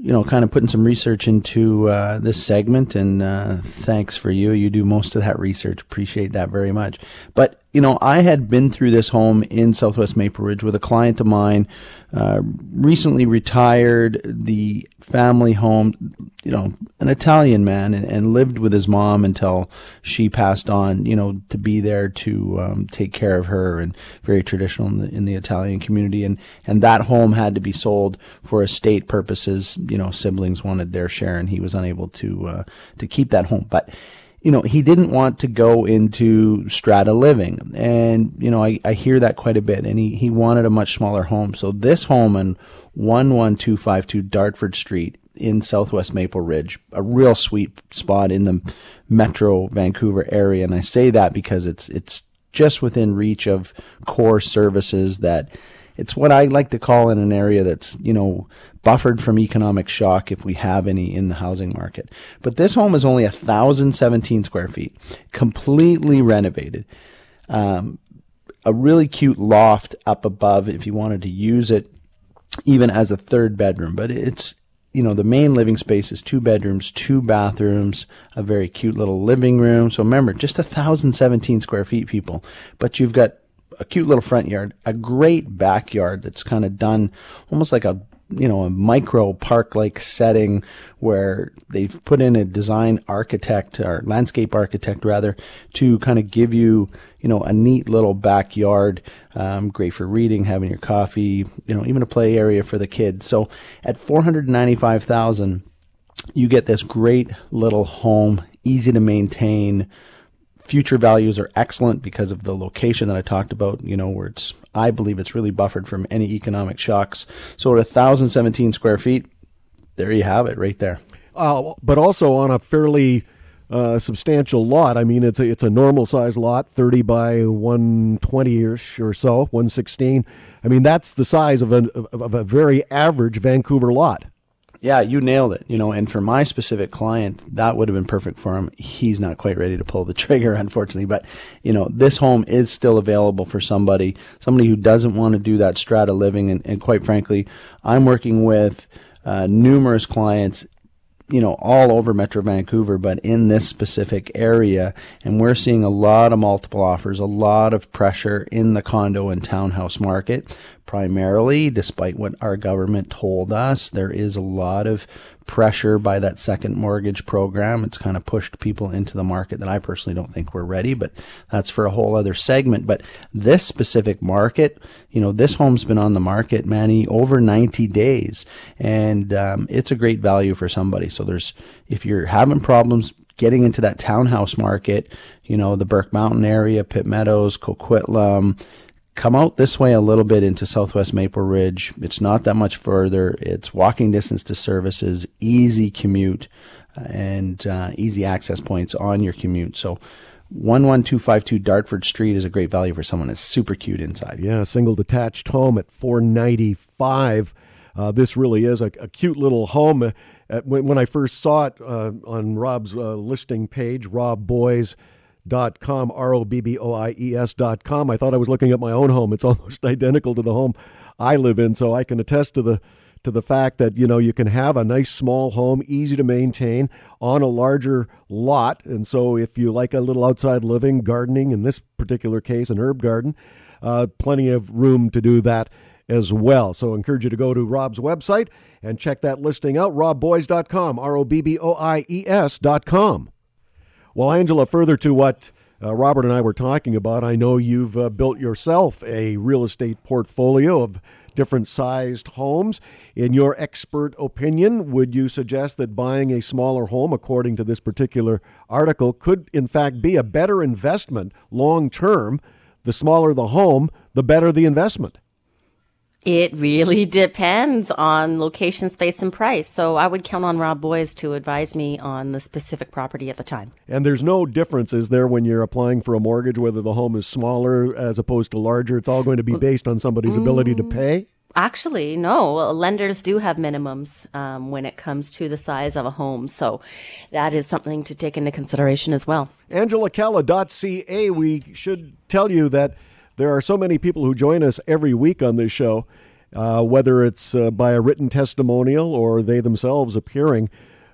you 0.00 0.12
know, 0.12 0.24
kind 0.24 0.42
of 0.44 0.50
putting 0.50 0.68
some 0.68 0.82
research 0.82 1.28
into 1.28 1.88
uh, 1.88 2.18
this 2.18 2.42
segment, 2.42 2.94
and 2.94 3.22
uh, 3.22 3.58
thanks 3.62 4.16
for 4.16 4.30
you. 4.30 4.52
You 4.52 4.70
do 4.70 4.84
most 4.84 5.14
of 5.14 5.22
that 5.22 5.38
research. 5.38 5.82
Appreciate 5.82 6.32
that 6.32 6.48
very 6.48 6.72
much. 6.72 6.98
But 7.34 7.59
you 7.72 7.80
know, 7.80 7.98
I 8.00 8.22
had 8.22 8.48
been 8.48 8.70
through 8.70 8.90
this 8.90 9.10
home 9.10 9.44
in 9.44 9.74
Southwest 9.74 10.16
Maple 10.16 10.44
Ridge 10.44 10.64
with 10.64 10.74
a 10.74 10.80
client 10.80 11.20
of 11.20 11.26
mine, 11.26 11.68
uh, 12.12 12.40
recently 12.72 13.26
retired, 13.26 14.20
the 14.24 14.88
family 15.00 15.52
home, 15.52 15.94
you 16.42 16.50
know, 16.50 16.72
an 16.98 17.08
Italian 17.08 17.64
man, 17.64 17.94
and, 17.94 18.04
and, 18.04 18.32
lived 18.32 18.58
with 18.58 18.72
his 18.72 18.88
mom 18.88 19.24
until 19.24 19.70
she 20.02 20.28
passed 20.28 20.68
on, 20.68 21.06
you 21.06 21.14
know, 21.14 21.40
to 21.48 21.58
be 21.58 21.78
there 21.80 22.08
to 22.08 22.60
um, 22.60 22.86
take 22.90 23.12
care 23.12 23.38
of 23.38 23.46
her, 23.46 23.78
and 23.78 23.96
very 24.24 24.42
traditional 24.42 24.88
in 24.88 24.98
the, 24.98 25.08
in 25.08 25.24
the 25.24 25.34
Italian 25.34 25.78
community. 25.78 26.24
And, 26.24 26.38
and 26.66 26.82
that 26.82 27.02
home 27.02 27.32
had 27.32 27.54
to 27.54 27.60
be 27.60 27.72
sold 27.72 28.18
for 28.44 28.64
estate 28.64 29.06
purposes. 29.06 29.78
You 29.88 29.98
know, 29.98 30.10
siblings 30.10 30.64
wanted 30.64 30.92
their 30.92 31.08
share, 31.08 31.38
and 31.38 31.48
he 31.48 31.60
was 31.60 31.74
unable 31.74 32.08
to, 32.08 32.48
uh, 32.48 32.64
to 32.98 33.06
keep 33.06 33.30
that 33.30 33.46
home. 33.46 33.66
But, 33.70 33.90
you 34.42 34.50
know, 34.50 34.62
he 34.62 34.80
didn't 34.80 35.10
want 35.10 35.38
to 35.40 35.46
go 35.46 35.84
into 35.84 36.68
strata 36.68 37.12
living. 37.12 37.72
And, 37.74 38.34
you 38.38 38.50
know, 38.50 38.64
I, 38.64 38.80
I 38.84 38.94
hear 38.94 39.20
that 39.20 39.36
quite 39.36 39.56
a 39.56 39.62
bit. 39.62 39.84
And 39.84 39.98
he, 39.98 40.14
he 40.14 40.30
wanted 40.30 40.64
a 40.64 40.70
much 40.70 40.94
smaller 40.94 41.24
home. 41.24 41.54
So 41.54 41.72
this 41.72 42.04
home 42.04 42.36
in 42.36 42.56
11252 42.96 44.22
Dartford 44.22 44.74
Street 44.74 45.18
in 45.34 45.60
Southwest 45.60 46.14
Maple 46.14 46.40
Ridge, 46.40 46.78
a 46.92 47.02
real 47.02 47.34
sweet 47.34 47.80
spot 47.90 48.32
in 48.32 48.44
the 48.44 48.60
metro 49.08 49.66
Vancouver 49.68 50.26
area. 50.32 50.64
And 50.64 50.74
I 50.74 50.80
say 50.80 51.10
that 51.10 51.34
because 51.34 51.66
it's, 51.66 51.88
it's 51.90 52.22
just 52.52 52.80
within 52.80 53.14
reach 53.14 53.46
of 53.46 53.74
core 54.06 54.40
services 54.40 55.18
that 55.18 55.50
it's 56.00 56.16
what 56.16 56.32
I 56.32 56.46
like 56.46 56.70
to 56.70 56.78
call 56.78 57.10
in 57.10 57.18
an 57.18 57.30
area 57.30 57.62
that's, 57.62 57.94
you 58.00 58.14
know, 58.14 58.48
buffered 58.82 59.22
from 59.22 59.38
economic 59.38 59.86
shock 59.86 60.32
if 60.32 60.46
we 60.46 60.54
have 60.54 60.86
any 60.86 61.14
in 61.14 61.28
the 61.28 61.34
housing 61.34 61.74
market. 61.76 62.08
But 62.40 62.56
this 62.56 62.74
home 62.74 62.94
is 62.94 63.04
only 63.04 63.24
1,017 63.24 64.44
square 64.44 64.68
feet, 64.68 64.96
completely 65.32 66.22
renovated. 66.22 66.86
Um, 67.50 67.98
a 68.64 68.72
really 68.72 69.08
cute 69.08 69.38
loft 69.38 69.94
up 70.06 70.24
above 70.24 70.70
if 70.70 70.86
you 70.86 70.94
wanted 70.94 71.20
to 71.20 71.28
use 71.28 71.70
it 71.70 71.92
even 72.64 72.88
as 72.88 73.10
a 73.10 73.16
third 73.18 73.58
bedroom. 73.58 73.94
But 73.94 74.10
it's, 74.10 74.54
you 74.94 75.02
know, 75.02 75.12
the 75.12 75.22
main 75.22 75.54
living 75.54 75.76
space 75.76 76.12
is 76.12 76.22
two 76.22 76.40
bedrooms, 76.40 76.90
two 76.90 77.20
bathrooms, 77.20 78.06
a 78.36 78.42
very 78.42 78.70
cute 78.70 78.96
little 78.96 79.22
living 79.22 79.60
room. 79.60 79.90
So 79.90 80.02
remember, 80.02 80.32
just 80.32 80.56
1,017 80.56 81.60
square 81.60 81.84
feet, 81.84 82.06
people. 82.06 82.42
But 82.78 82.98
you've 82.98 83.12
got 83.12 83.34
a 83.80 83.84
cute 83.84 84.06
little 84.06 84.22
front 84.22 84.48
yard, 84.48 84.74
a 84.86 84.92
great 84.92 85.58
backyard 85.58 86.22
that's 86.22 86.42
kind 86.42 86.64
of 86.64 86.78
done 86.78 87.10
almost 87.50 87.72
like 87.72 87.84
a 87.84 88.00
you 88.30 88.46
know, 88.46 88.62
a 88.62 88.70
micro 88.70 89.32
park 89.32 89.74
like 89.74 89.98
setting 89.98 90.62
where 90.98 91.52
they've 91.68 92.00
put 92.04 92.20
in 92.20 92.36
a 92.36 92.44
design 92.44 93.02
architect 93.08 93.80
or 93.80 94.02
landscape 94.06 94.54
architect 94.54 95.04
rather 95.04 95.36
to 95.74 95.98
kind 95.98 96.18
of 96.18 96.30
give 96.30 96.54
you, 96.54 96.88
you 97.20 97.28
know, 97.28 97.42
a 97.42 97.52
neat 97.52 97.88
little 97.88 98.14
backyard, 98.14 99.02
um, 99.34 99.68
great 99.68 99.90
for 99.90 100.06
reading, 100.06 100.44
having 100.44 100.70
your 100.70 100.78
coffee, 100.78 101.44
you 101.66 101.74
know, 101.74 101.84
even 101.86 102.02
a 102.02 102.06
play 102.06 102.38
area 102.38 102.62
for 102.62 102.78
the 102.78 102.86
kids. 102.86 103.26
So 103.26 103.48
at 103.82 103.98
495,000, 103.98 105.62
you 106.34 106.48
get 106.48 106.66
this 106.66 106.82
great 106.82 107.30
little 107.50 107.84
home, 107.84 108.44
easy 108.62 108.92
to 108.92 109.00
maintain, 109.00 109.88
Future 110.70 110.98
values 110.98 111.36
are 111.36 111.50
excellent 111.56 112.00
because 112.00 112.30
of 112.30 112.44
the 112.44 112.54
location 112.54 113.08
that 113.08 113.16
I 113.16 113.22
talked 113.22 113.50
about, 113.50 113.82
you 113.82 113.96
know, 113.96 114.08
where 114.08 114.28
it's, 114.28 114.52
I 114.72 114.92
believe 114.92 115.18
it's 115.18 115.34
really 115.34 115.50
buffered 115.50 115.88
from 115.88 116.06
any 116.12 116.30
economic 116.30 116.78
shocks. 116.78 117.26
So 117.56 117.72
at 117.72 117.86
1,017 117.88 118.72
square 118.72 118.96
feet, 118.96 119.26
there 119.96 120.12
you 120.12 120.22
have 120.22 120.46
it 120.46 120.56
right 120.56 120.78
there. 120.78 121.00
Uh, 121.34 121.74
but 121.82 121.98
also 121.98 122.34
on 122.34 122.52
a 122.52 122.60
fairly 122.60 123.24
uh, 123.68 123.98
substantial 123.98 124.64
lot. 124.64 124.96
I 124.96 125.02
mean, 125.02 125.24
it's 125.24 125.40
a, 125.40 125.44
it's 125.50 125.64
a 125.64 125.70
normal 125.70 126.06
size 126.06 126.36
lot, 126.36 126.68
30 126.68 127.02
by 127.02 127.46
120 127.46 128.62
ish 128.62 129.00
or 129.00 129.12
so, 129.12 129.46
116. 129.46 130.24
I 130.62 130.68
mean, 130.68 130.84
that's 130.84 131.14
the 131.14 131.24
size 131.24 131.62
of 131.62 131.72
a, 131.72 131.90
of 132.12 132.32
a 132.32 132.44
very 132.44 132.88
average 132.92 133.38
Vancouver 133.38 133.92
lot. 133.92 134.24
Yeah, 134.82 135.02
you 135.02 135.20
nailed 135.20 135.52
it. 135.52 135.64
You 135.68 135.76
know, 135.76 135.92
and 135.92 136.10
for 136.10 136.22
my 136.22 136.42
specific 136.44 136.90
client, 136.90 137.54
that 137.54 137.76
would 137.76 137.88
have 137.88 137.94
been 137.94 138.06
perfect 138.06 138.38
for 138.38 138.56
him. 138.56 138.70
He's 138.78 139.20
not 139.20 139.36
quite 139.36 139.58
ready 139.58 139.76
to 139.76 139.84
pull 139.84 140.04
the 140.04 140.14
trigger, 140.24 140.54
unfortunately. 140.54 141.04
But 141.04 141.24
you 141.62 141.72
know, 141.72 141.88
this 141.90 142.16
home 142.16 142.44
is 142.48 142.70
still 142.70 142.96
available 142.96 143.44
for 143.44 143.60
somebody, 143.60 144.16
somebody 144.40 144.68
who 144.68 144.76
doesn't 144.76 145.14
want 145.14 145.34
to 145.34 145.38
do 145.38 145.58
that 145.58 145.76
strata 145.76 146.12
living. 146.12 146.50
And, 146.50 146.62
and 146.64 146.80
quite 146.80 147.04
frankly, 147.04 147.46
I'm 147.84 148.06
working 148.06 148.44
with 148.44 148.86
uh, 149.24 149.46
numerous 149.46 150.06
clients 150.06 150.64
you 151.32 151.40
know, 151.40 151.56
all 151.58 151.92
over 151.92 152.12
Metro 152.14 152.42
Vancouver, 152.42 152.98
but 152.98 153.18
in 153.20 153.48
this 153.48 153.68
specific 153.68 154.30
area. 154.34 154.94
And 155.24 155.40
we're 155.40 155.54
seeing 155.54 155.84
a 155.84 155.88
lot 155.88 156.32
of 156.32 156.38
multiple 156.38 156.82
offers, 156.82 157.18
a 157.18 157.24
lot 157.24 157.72
of 157.74 157.90
pressure 157.92 158.46
in 158.50 158.74
the 158.74 158.82
condo 158.82 159.28
and 159.28 159.42
townhouse 159.42 160.00
market. 160.00 160.56
Primarily, 160.86 161.70
despite 161.70 162.18
what 162.18 162.34
our 162.40 162.56
government 162.56 163.10
told 163.10 163.52
us, 163.52 163.90
there 163.90 164.10
is 164.10 164.34
a 164.34 164.40
lot 164.40 164.86
of 164.88 165.06
pressure 165.50 165.98
by 165.98 166.20
that 166.20 166.38
second 166.38 166.76
mortgage 166.76 167.26
program. 167.26 167.82
It's 167.82 167.98
kind 167.98 168.16
of 168.16 168.24
pushed 168.24 168.60
people 168.60 168.92
into 168.92 169.16
the 169.16 169.24
market 169.24 169.58
that 169.58 169.68
I 169.68 169.80
personally 169.80 170.14
don't 170.14 170.32
think 170.32 170.54
we're 170.54 170.62
ready, 170.62 170.94
but 170.94 171.10
that's 171.50 171.68
for 171.68 171.86
a 171.86 171.90
whole 171.90 172.14
other 172.14 172.34
segment. 172.34 172.86
But 172.86 173.02
this 173.34 173.64
specific 173.66 174.22
market, 174.22 174.80
you 175.10 175.20
know, 175.20 175.32
this 175.32 175.54
home's 175.54 175.82
been 175.82 175.98
on 175.98 176.14
the 176.14 176.20
market, 176.20 176.66
Manny, 176.66 177.04
over 177.08 177.40
90 177.40 177.88
days, 177.88 178.46
and 178.78 179.32
um, 179.32 179.66
it's 179.68 179.90
a 179.90 179.96
great 179.96 180.20
value 180.20 180.54
for 180.54 180.68
somebody. 180.68 181.08
So 181.08 181.24
there's, 181.24 181.52
if 181.88 182.06
you're 182.06 182.26
having 182.26 182.60
problems 182.60 183.12
getting 183.36 183.64
into 183.64 183.80
that 183.80 183.98
townhouse 183.98 184.56
market, 184.56 185.12
you 185.42 185.56
know, 185.56 185.74
the 185.74 185.84
Burke 185.84 186.12
Mountain 186.12 186.44
area, 186.44 186.84
Pitt 186.84 187.06
Meadows, 187.06 187.56
Coquitlam, 187.58 188.56
come 189.14 189.34
out 189.34 189.56
this 189.56 189.78
way 189.78 189.92
a 189.92 190.00
little 190.00 190.24
bit 190.24 190.42
into 190.42 190.66
Southwest 190.66 191.12
Maple 191.12 191.42
Ridge. 191.42 191.92
It's 192.00 192.20
not 192.20 192.44
that 192.44 192.54
much 192.54 192.76
further. 192.76 193.36
It's 193.40 193.74
walking 193.74 194.10
distance 194.10 194.42
to 194.44 194.54
services, 194.54 195.26
easy 195.40 195.90
commute, 195.90 196.48
and 196.96 197.66
uh, 197.66 197.90
easy 197.96 198.24
access 198.24 198.60
points 198.60 198.94
on 198.94 199.22
your 199.22 199.32
commute. 199.32 199.76
So 199.76 199.98
11252 200.50 201.58
Dartford 201.58 202.04
Street 202.04 202.36
is 202.36 202.44
a 202.44 202.50
great 202.50 202.70
value 202.70 202.94
for 202.94 203.02
someone 203.02 203.28
that's 203.28 203.40
super 203.40 203.74
cute 203.74 204.00
inside. 204.00 204.40
Yeah, 204.40 204.64
single 204.64 204.94
detached 204.94 205.48
home 205.48 205.78
at 205.78 205.90
495. 205.90 207.54
Uh, 207.96 208.12
this 208.12 208.36
really 208.36 208.64
is 208.64 208.80
a, 208.80 208.90
a 209.00 209.08
cute 209.08 209.36
little 209.36 209.66
home. 209.66 210.02
Uh, 210.02 210.60
when, 210.64 210.84
when, 210.84 210.98
I 210.98 211.04
first 211.04 211.40
saw 211.40 211.66
it 211.66 211.74
uh, 211.80 212.12
on 212.24 212.56
Rob's 212.56 212.96
uh, 212.96 213.14
listing 213.14 213.68
page, 213.68 214.06
Rob 214.06 214.46
Boies 214.46 214.96
dot 215.46 215.80
com 215.80 216.10
r 216.14 216.34
o 216.34 216.44
b 216.44 216.60
b 216.60 216.78
o 216.78 216.92
i 216.92 217.14
e 217.18 217.34
s 217.34 217.54
dot 217.54 217.84
com. 217.84 218.10
I 218.10 218.16
thought 218.16 218.34
I 218.34 218.38
was 218.38 218.48
looking 218.48 218.72
at 218.72 218.80
my 218.80 218.92
own 218.92 219.10
home. 219.10 219.32
It's 219.32 219.44
almost 219.50 219.84
identical 219.84 220.34
to 220.34 220.42
the 220.42 220.52
home 220.52 220.74
I 221.18 221.36
live 221.36 221.58
in, 221.58 221.74
so 221.74 221.94
I 221.94 222.04
can 222.04 222.20
attest 222.20 222.54
to 222.54 222.62
the 222.62 222.80
to 223.22 223.30
the 223.30 223.42
fact 223.42 223.78
that 223.78 223.96
you 223.96 224.06
know 224.06 224.18
you 224.18 224.32
can 224.32 224.46
have 224.46 224.76
a 224.76 224.84
nice 224.84 225.10
small 225.10 225.50
home, 225.50 225.82
easy 225.86 226.16
to 226.16 226.24
maintain 226.24 226.88
on 227.20 227.42
a 227.42 227.46
larger 227.46 228.08
lot. 228.28 228.84
And 228.84 229.06
so, 229.06 229.36
if 229.36 229.58
you 229.58 229.72
like 229.72 229.94
a 229.94 230.00
little 230.00 230.24
outside 230.24 230.64
living, 230.64 231.00
gardening, 231.00 231.50
in 231.50 231.62
this 231.62 231.80
particular 231.80 232.40
case, 232.40 232.70
an 232.70 232.78
herb 232.78 233.02
garden, 233.02 233.36
uh, 233.82 234.06
plenty 234.18 234.48
of 234.48 234.70
room 234.70 235.10
to 235.10 235.20
do 235.20 235.40
that 235.42 235.70
as 236.08 236.32
well. 236.32 236.72
So, 236.72 236.92
I 236.92 236.96
encourage 236.96 237.24
you 237.24 237.30
to 237.30 237.36
go 237.36 237.52
to 237.52 237.64
Rob's 237.64 237.98
website 237.98 238.48
and 238.82 238.98
check 238.98 239.20
that 239.20 239.40
listing 239.40 239.76
out. 239.76 239.94
RobBoies.com, 239.94 240.98
R 240.98 241.16
O 241.16 241.24
B 241.24 241.42
B 241.42 241.58
O 241.58 241.74
I 241.74 242.04
E 242.08 242.24
S.com. 242.26 243.30
Well, 244.20 244.32
Angela, 244.32 244.66
further 244.66 244.98
to 244.98 245.14
what 245.14 245.50
uh, 245.82 245.94
Robert 245.94 246.26
and 246.26 246.32
I 246.34 246.42
were 246.42 246.52
talking 246.52 246.94
about, 246.94 247.24
I 247.24 247.36
know 247.36 247.56
you've 247.56 247.96
uh, 247.96 248.10
built 248.10 248.38
yourself 248.38 249.02
a 249.02 249.38
real 249.38 249.64
estate 249.64 250.04
portfolio 250.04 250.82
of 250.82 251.00
different 251.34 251.66
sized 251.66 252.28
homes. 252.28 252.82
In 253.16 253.32
your 253.32 253.58
expert 253.58 254.14
opinion, 254.18 254.90
would 254.90 255.14
you 255.14 255.26
suggest 255.28 255.78
that 255.78 255.96
buying 255.96 256.30
a 256.32 256.42
smaller 256.42 256.88
home, 256.88 257.14
according 257.14 257.56
to 257.56 257.64
this 257.64 257.80
particular 257.80 258.42
article, 258.68 259.14
could 259.14 259.48
in 259.54 259.66
fact 259.66 260.02
be 260.02 260.16
a 260.16 260.22
better 260.22 260.62
investment 260.62 261.32
long 261.50 261.88
term? 261.88 262.42
The 262.82 262.92
smaller 262.92 263.32
the 263.32 263.46
home, 263.46 263.88
the 264.12 264.22
better 264.22 264.52
the 264.52 264.66
investment. 264.66 265.16
It 266.22 266.54
really 266.54 267.04
depends 267.22 267.90
on 267.90 268.38
location, 268.38 268.90
space, 268.90 269.22
and 269.22 269.32
price. 269.32 269.68
So 269.68 269.96
I 269.96 270.06
would 270.06 270.24
count 270.24 270.44
on 270.44 270.58
Rob 270.58 270.80
Boies 270.80 271.14
to 271.16 271.34
advise 271.34 271.74
me 271.74 271.98
on 271.98 272.32
the 272.32 272.40
specific 272.40 272.90
property 272.90 273.30
at 273.30 273.36
the 273.36 273.44
time. 273.44 273.72
And 273.88 274.04
there's 274.04 274.22
no 274.22 274.46
difference, 274.46 274.92
is 274.92 275.08
there, 275.08 275.26
when 275.26 275.44
you're 275.44 275.62
applying 275.62 276.02
for 276.02 276.14
a 276.14 276.20
mortgage, 276.20 276.58
whether 276.58 276.82
the 276.82 276.92
home 276.92 277.16
is 277.16 277.26
smaller 277.26 277.96
as 277.96 278.18
opposed 278.18 278.50
to 278.52 278.58
larger? 278.58 278.98
It's 278.98 279.08
all 279.08 279.22
going 279.22 279.38
to 279.38 279.42
be 279.42 279.56
based 279.56 279.88
on 279.88 279.98
somebody's 279.98 280.36
ability 280.36 280.74
to 280.74 280.84
pay? 280.84 281.26
Actually, 281.56 282.16
no. 282.16 282.70
Lenders 282.70 283.22
do 283.22 283.38
have 283.38 283.56
minimums 283.56 284.32
um, 284.36 284.70
when 284.70 284.86
it 284.86 284.96
comes 284.96 285.32
to 285.32 285.48
the 285.48 285.56
size 285.56 285.96
of 285.96 286.06
a 286.06 286.10
home. 286.10 286.46
So 286.46 286.80
that 287.32 287.52
is 287.52 287.66
something 287.66 288.04
to 288.04 288.14
take 288.14 288.36
into 288.36 288.52
consideration 288.52 289.12
as 289.12 289.26
well. 289.26 289.48
AngelaCalla.ca, 289.70 291.30
we 291.30 291.64
should 291.72 292.16
tell 292.28 292.50
you 292.50 292.68
that 292.68 292.94
there 293.40 293.56
are 293.56 293.62
so 293.62 293.78
many 293.78 293.96
people 293.96 294.22
who 294.22 294.34
join 294.34 294.62
us 294.62 294.78
every 294.86 295.14
week 295.14 295.42
on 295.42 295.56
this 295.56 295.72
show, 295.72 296.04
uh, 296.54 296.82
whether 296.82 297.24
it's 297.24 297.54
uh, 297.54 297.70
by 297.70 297.92
a 297.92 298.00
written 298.00 298.28
testimonial 298.28 299.14
or 299.14 299.40
they 299.40 299.60
themselves 299.60 300.14
appearing, 300.14 300.68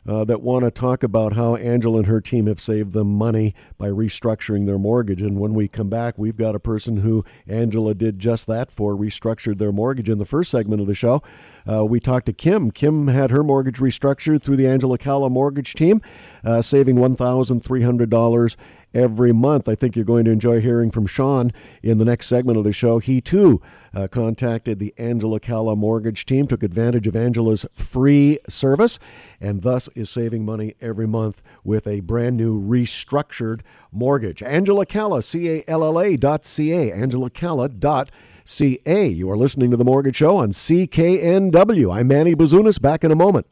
uh, 0.09 0.25
that 0.25 0.41
want 0.41 0.65
to 0.65 0.71
talk 0.71 1.03
about 1.03 1.35
how 1.35 1.57
Angela 1.57 1.99
and 1.99 2.07
her 2.07 2.21
team 2.21 2.47
have 2.47 2.61
saved 2.61 2.93
them 2.93 3.12
money 3.17 3.55
by 3.79 3.89
restructuring 3.89 4.67
their 4.67 4.79
mortgage. 4.79 5.21
And 5.21 5.39
when 5.39 5.55
we 5.55 5.69
come 5.69 5.89
back, 5.89 6.17
we've 6.17 6.37
got 6.37 6.55
a 6.55 6.61
person 6.61 6.99
who 6.99 7.25
Angela 7.47 7.95
did 7.95 8.19
just 8.19 8.47
that 8.47 8.71
for, 8.71 8.95
restructured 8.95 9.59
their 9.59 9.73
mortgage. 9.73 10.09
In 10.09 10.19
the 10.19 10.25
first 10.25 10.51
segment 10.51 10.81
of 10.81 10.87
the 10.87 10.95
show, 10.95 11.23
uh, 11.69 11.85
we 11.85 11.99
talked 11.99 12.27
to 12.27 12.33
Kim. 12.33 12.71
Kim 12.71 13.09
had 13.09 13.31
her 13.31 13.43
mortgage 13.43 13.79
restructured 13.79 14.43
through 14.43 14.57
the 14.57 14.67
Angela 14.67 14.99
Calla 14.99 15.29
mortgage 15.29 15.75
team, 15.75 16.01
uh, 16.45 16.62
saving 16.62 16.97
$1,300 16.97 18.57
every 18.97 19.31
month. 19.31 19.69
I 19.69 19.75
think 19.75 19.95
you're 19.95 20.05
going 20.07 20.25
to 20.25 20.31
enjoy 20.31 20.61
hearing 20.61 20.91
from 20.91 21.07
Sean 21.07 21.53
in 21.83 21.99
the 21.99 22.05
next 22.05 22.27
segment 22.27 22.57
of 22.57 22.65
the 22.65 22.73
show. 22.73 22.99
He 22.99 23.21
too 23.21 23.61
uh, 23.95 24.09
contacted 24.11 24.79
the 24.79 24.95
Angela 24.97 25.39
Calla 25.39 25.77
mortgage 25.77 26.25
team, 26.25 26.47
took 26.47 26.63
advantage 26.63 27.07
of 27.07 27.15
Angela's 27.15 27.67
free 27.73 28.39
service, 28.49 28.99
and 29.39 29.63
thus 29.63 29.89
is 29.95 30.09
saving 30.09 30.45
money 30.45 30.75
every 30.81 31.07
month 31.07 31.43
with 31.63 31.87
a 31.87 32.01
brand 32.01 32.39
new 32.39 32.61
restructured 32.61 33.61
mortgage. 33.93 34.43
Angela 34.43 34.87
Calla, 34.87 35.23
C 35.23 35.51
A 35.51 35.65
L 35.69 35.85
L 35.85 36.01
A 36.01 36.17
dot 36.17 36.47
C 36.47 36.73
A, 36.73 36.93
Angela 36.93 37.29
Calla 37.29 37.69
dot 37.69 38.11
C 38.45 38.81
A. 38.87 39.07
You 39.07 39.31
are 39.31 39.37
listening 39.37 39.71
to 39.73 39.77
The 39.77 39.85
Mortgage 39.85 40.17
Show 40.17 40.39
on 40.39 40.51
CKNW. 40.51 41.95
I'm 41.95 42.09
Manny 42.09 42.35
Bazunas, 42.35 42.81
back 42.81 43.05
in 43.05 43.11
a 43.13 43.17
moment. 43.17 43.47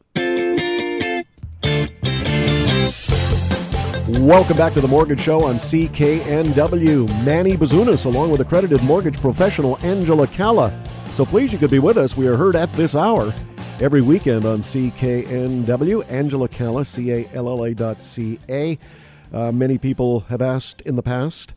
Welcome 4.19 4.55
back 4.55 4.73
to 4.75 4.81
the 4.81 4.87
Mortgage 4.87 5.19
Show 5.19 5.43
on 5.43 5.55
CKNW. 5.55 7.25
Manny 7.25 7.57
Bazunas, 7.57 8.05
along 8.05 8.31
with 8.31 8.39
accredited 8.39 8.81
mortgage 8.81 9.19
professional 9.19 9.77
Angela 9.85 10.25
Calla. 10.25 10.73
So 11.13 11.25
please, 11.25 11.51
you 11.51 11.59
could 11.59 11.69
be 11.69 11.79
with 11.79 11.97
us. 11.97 12.15
We 12.15 12.25
are 12.27 12.37
heard 12.37 12.55
at 12.55 12.71
this 12.73 12.95
hour 12.95 13.33
every 13.81 14.01
weekend 14.01 14.45
on 14.45 14.59
CKNW. 14.59 16.09
Angela 16.09 16.47
Calla, 16.47 16.85
C 16.85 17.11
A 17.11 17.29
L 17.33 17.49
L 17.49 17.65
A 17.65 17.73
dot 17.73 18.01
C 18.01 18.39
A. 18.47 18.79
Uh, 19.33 19.51
many 19.51 19.77
people 19.77 20.21
have 20.21 20.41
asked 20.41 20.81
in 20.81 20.95
the 20.95 21.03
past, 21.03 21.53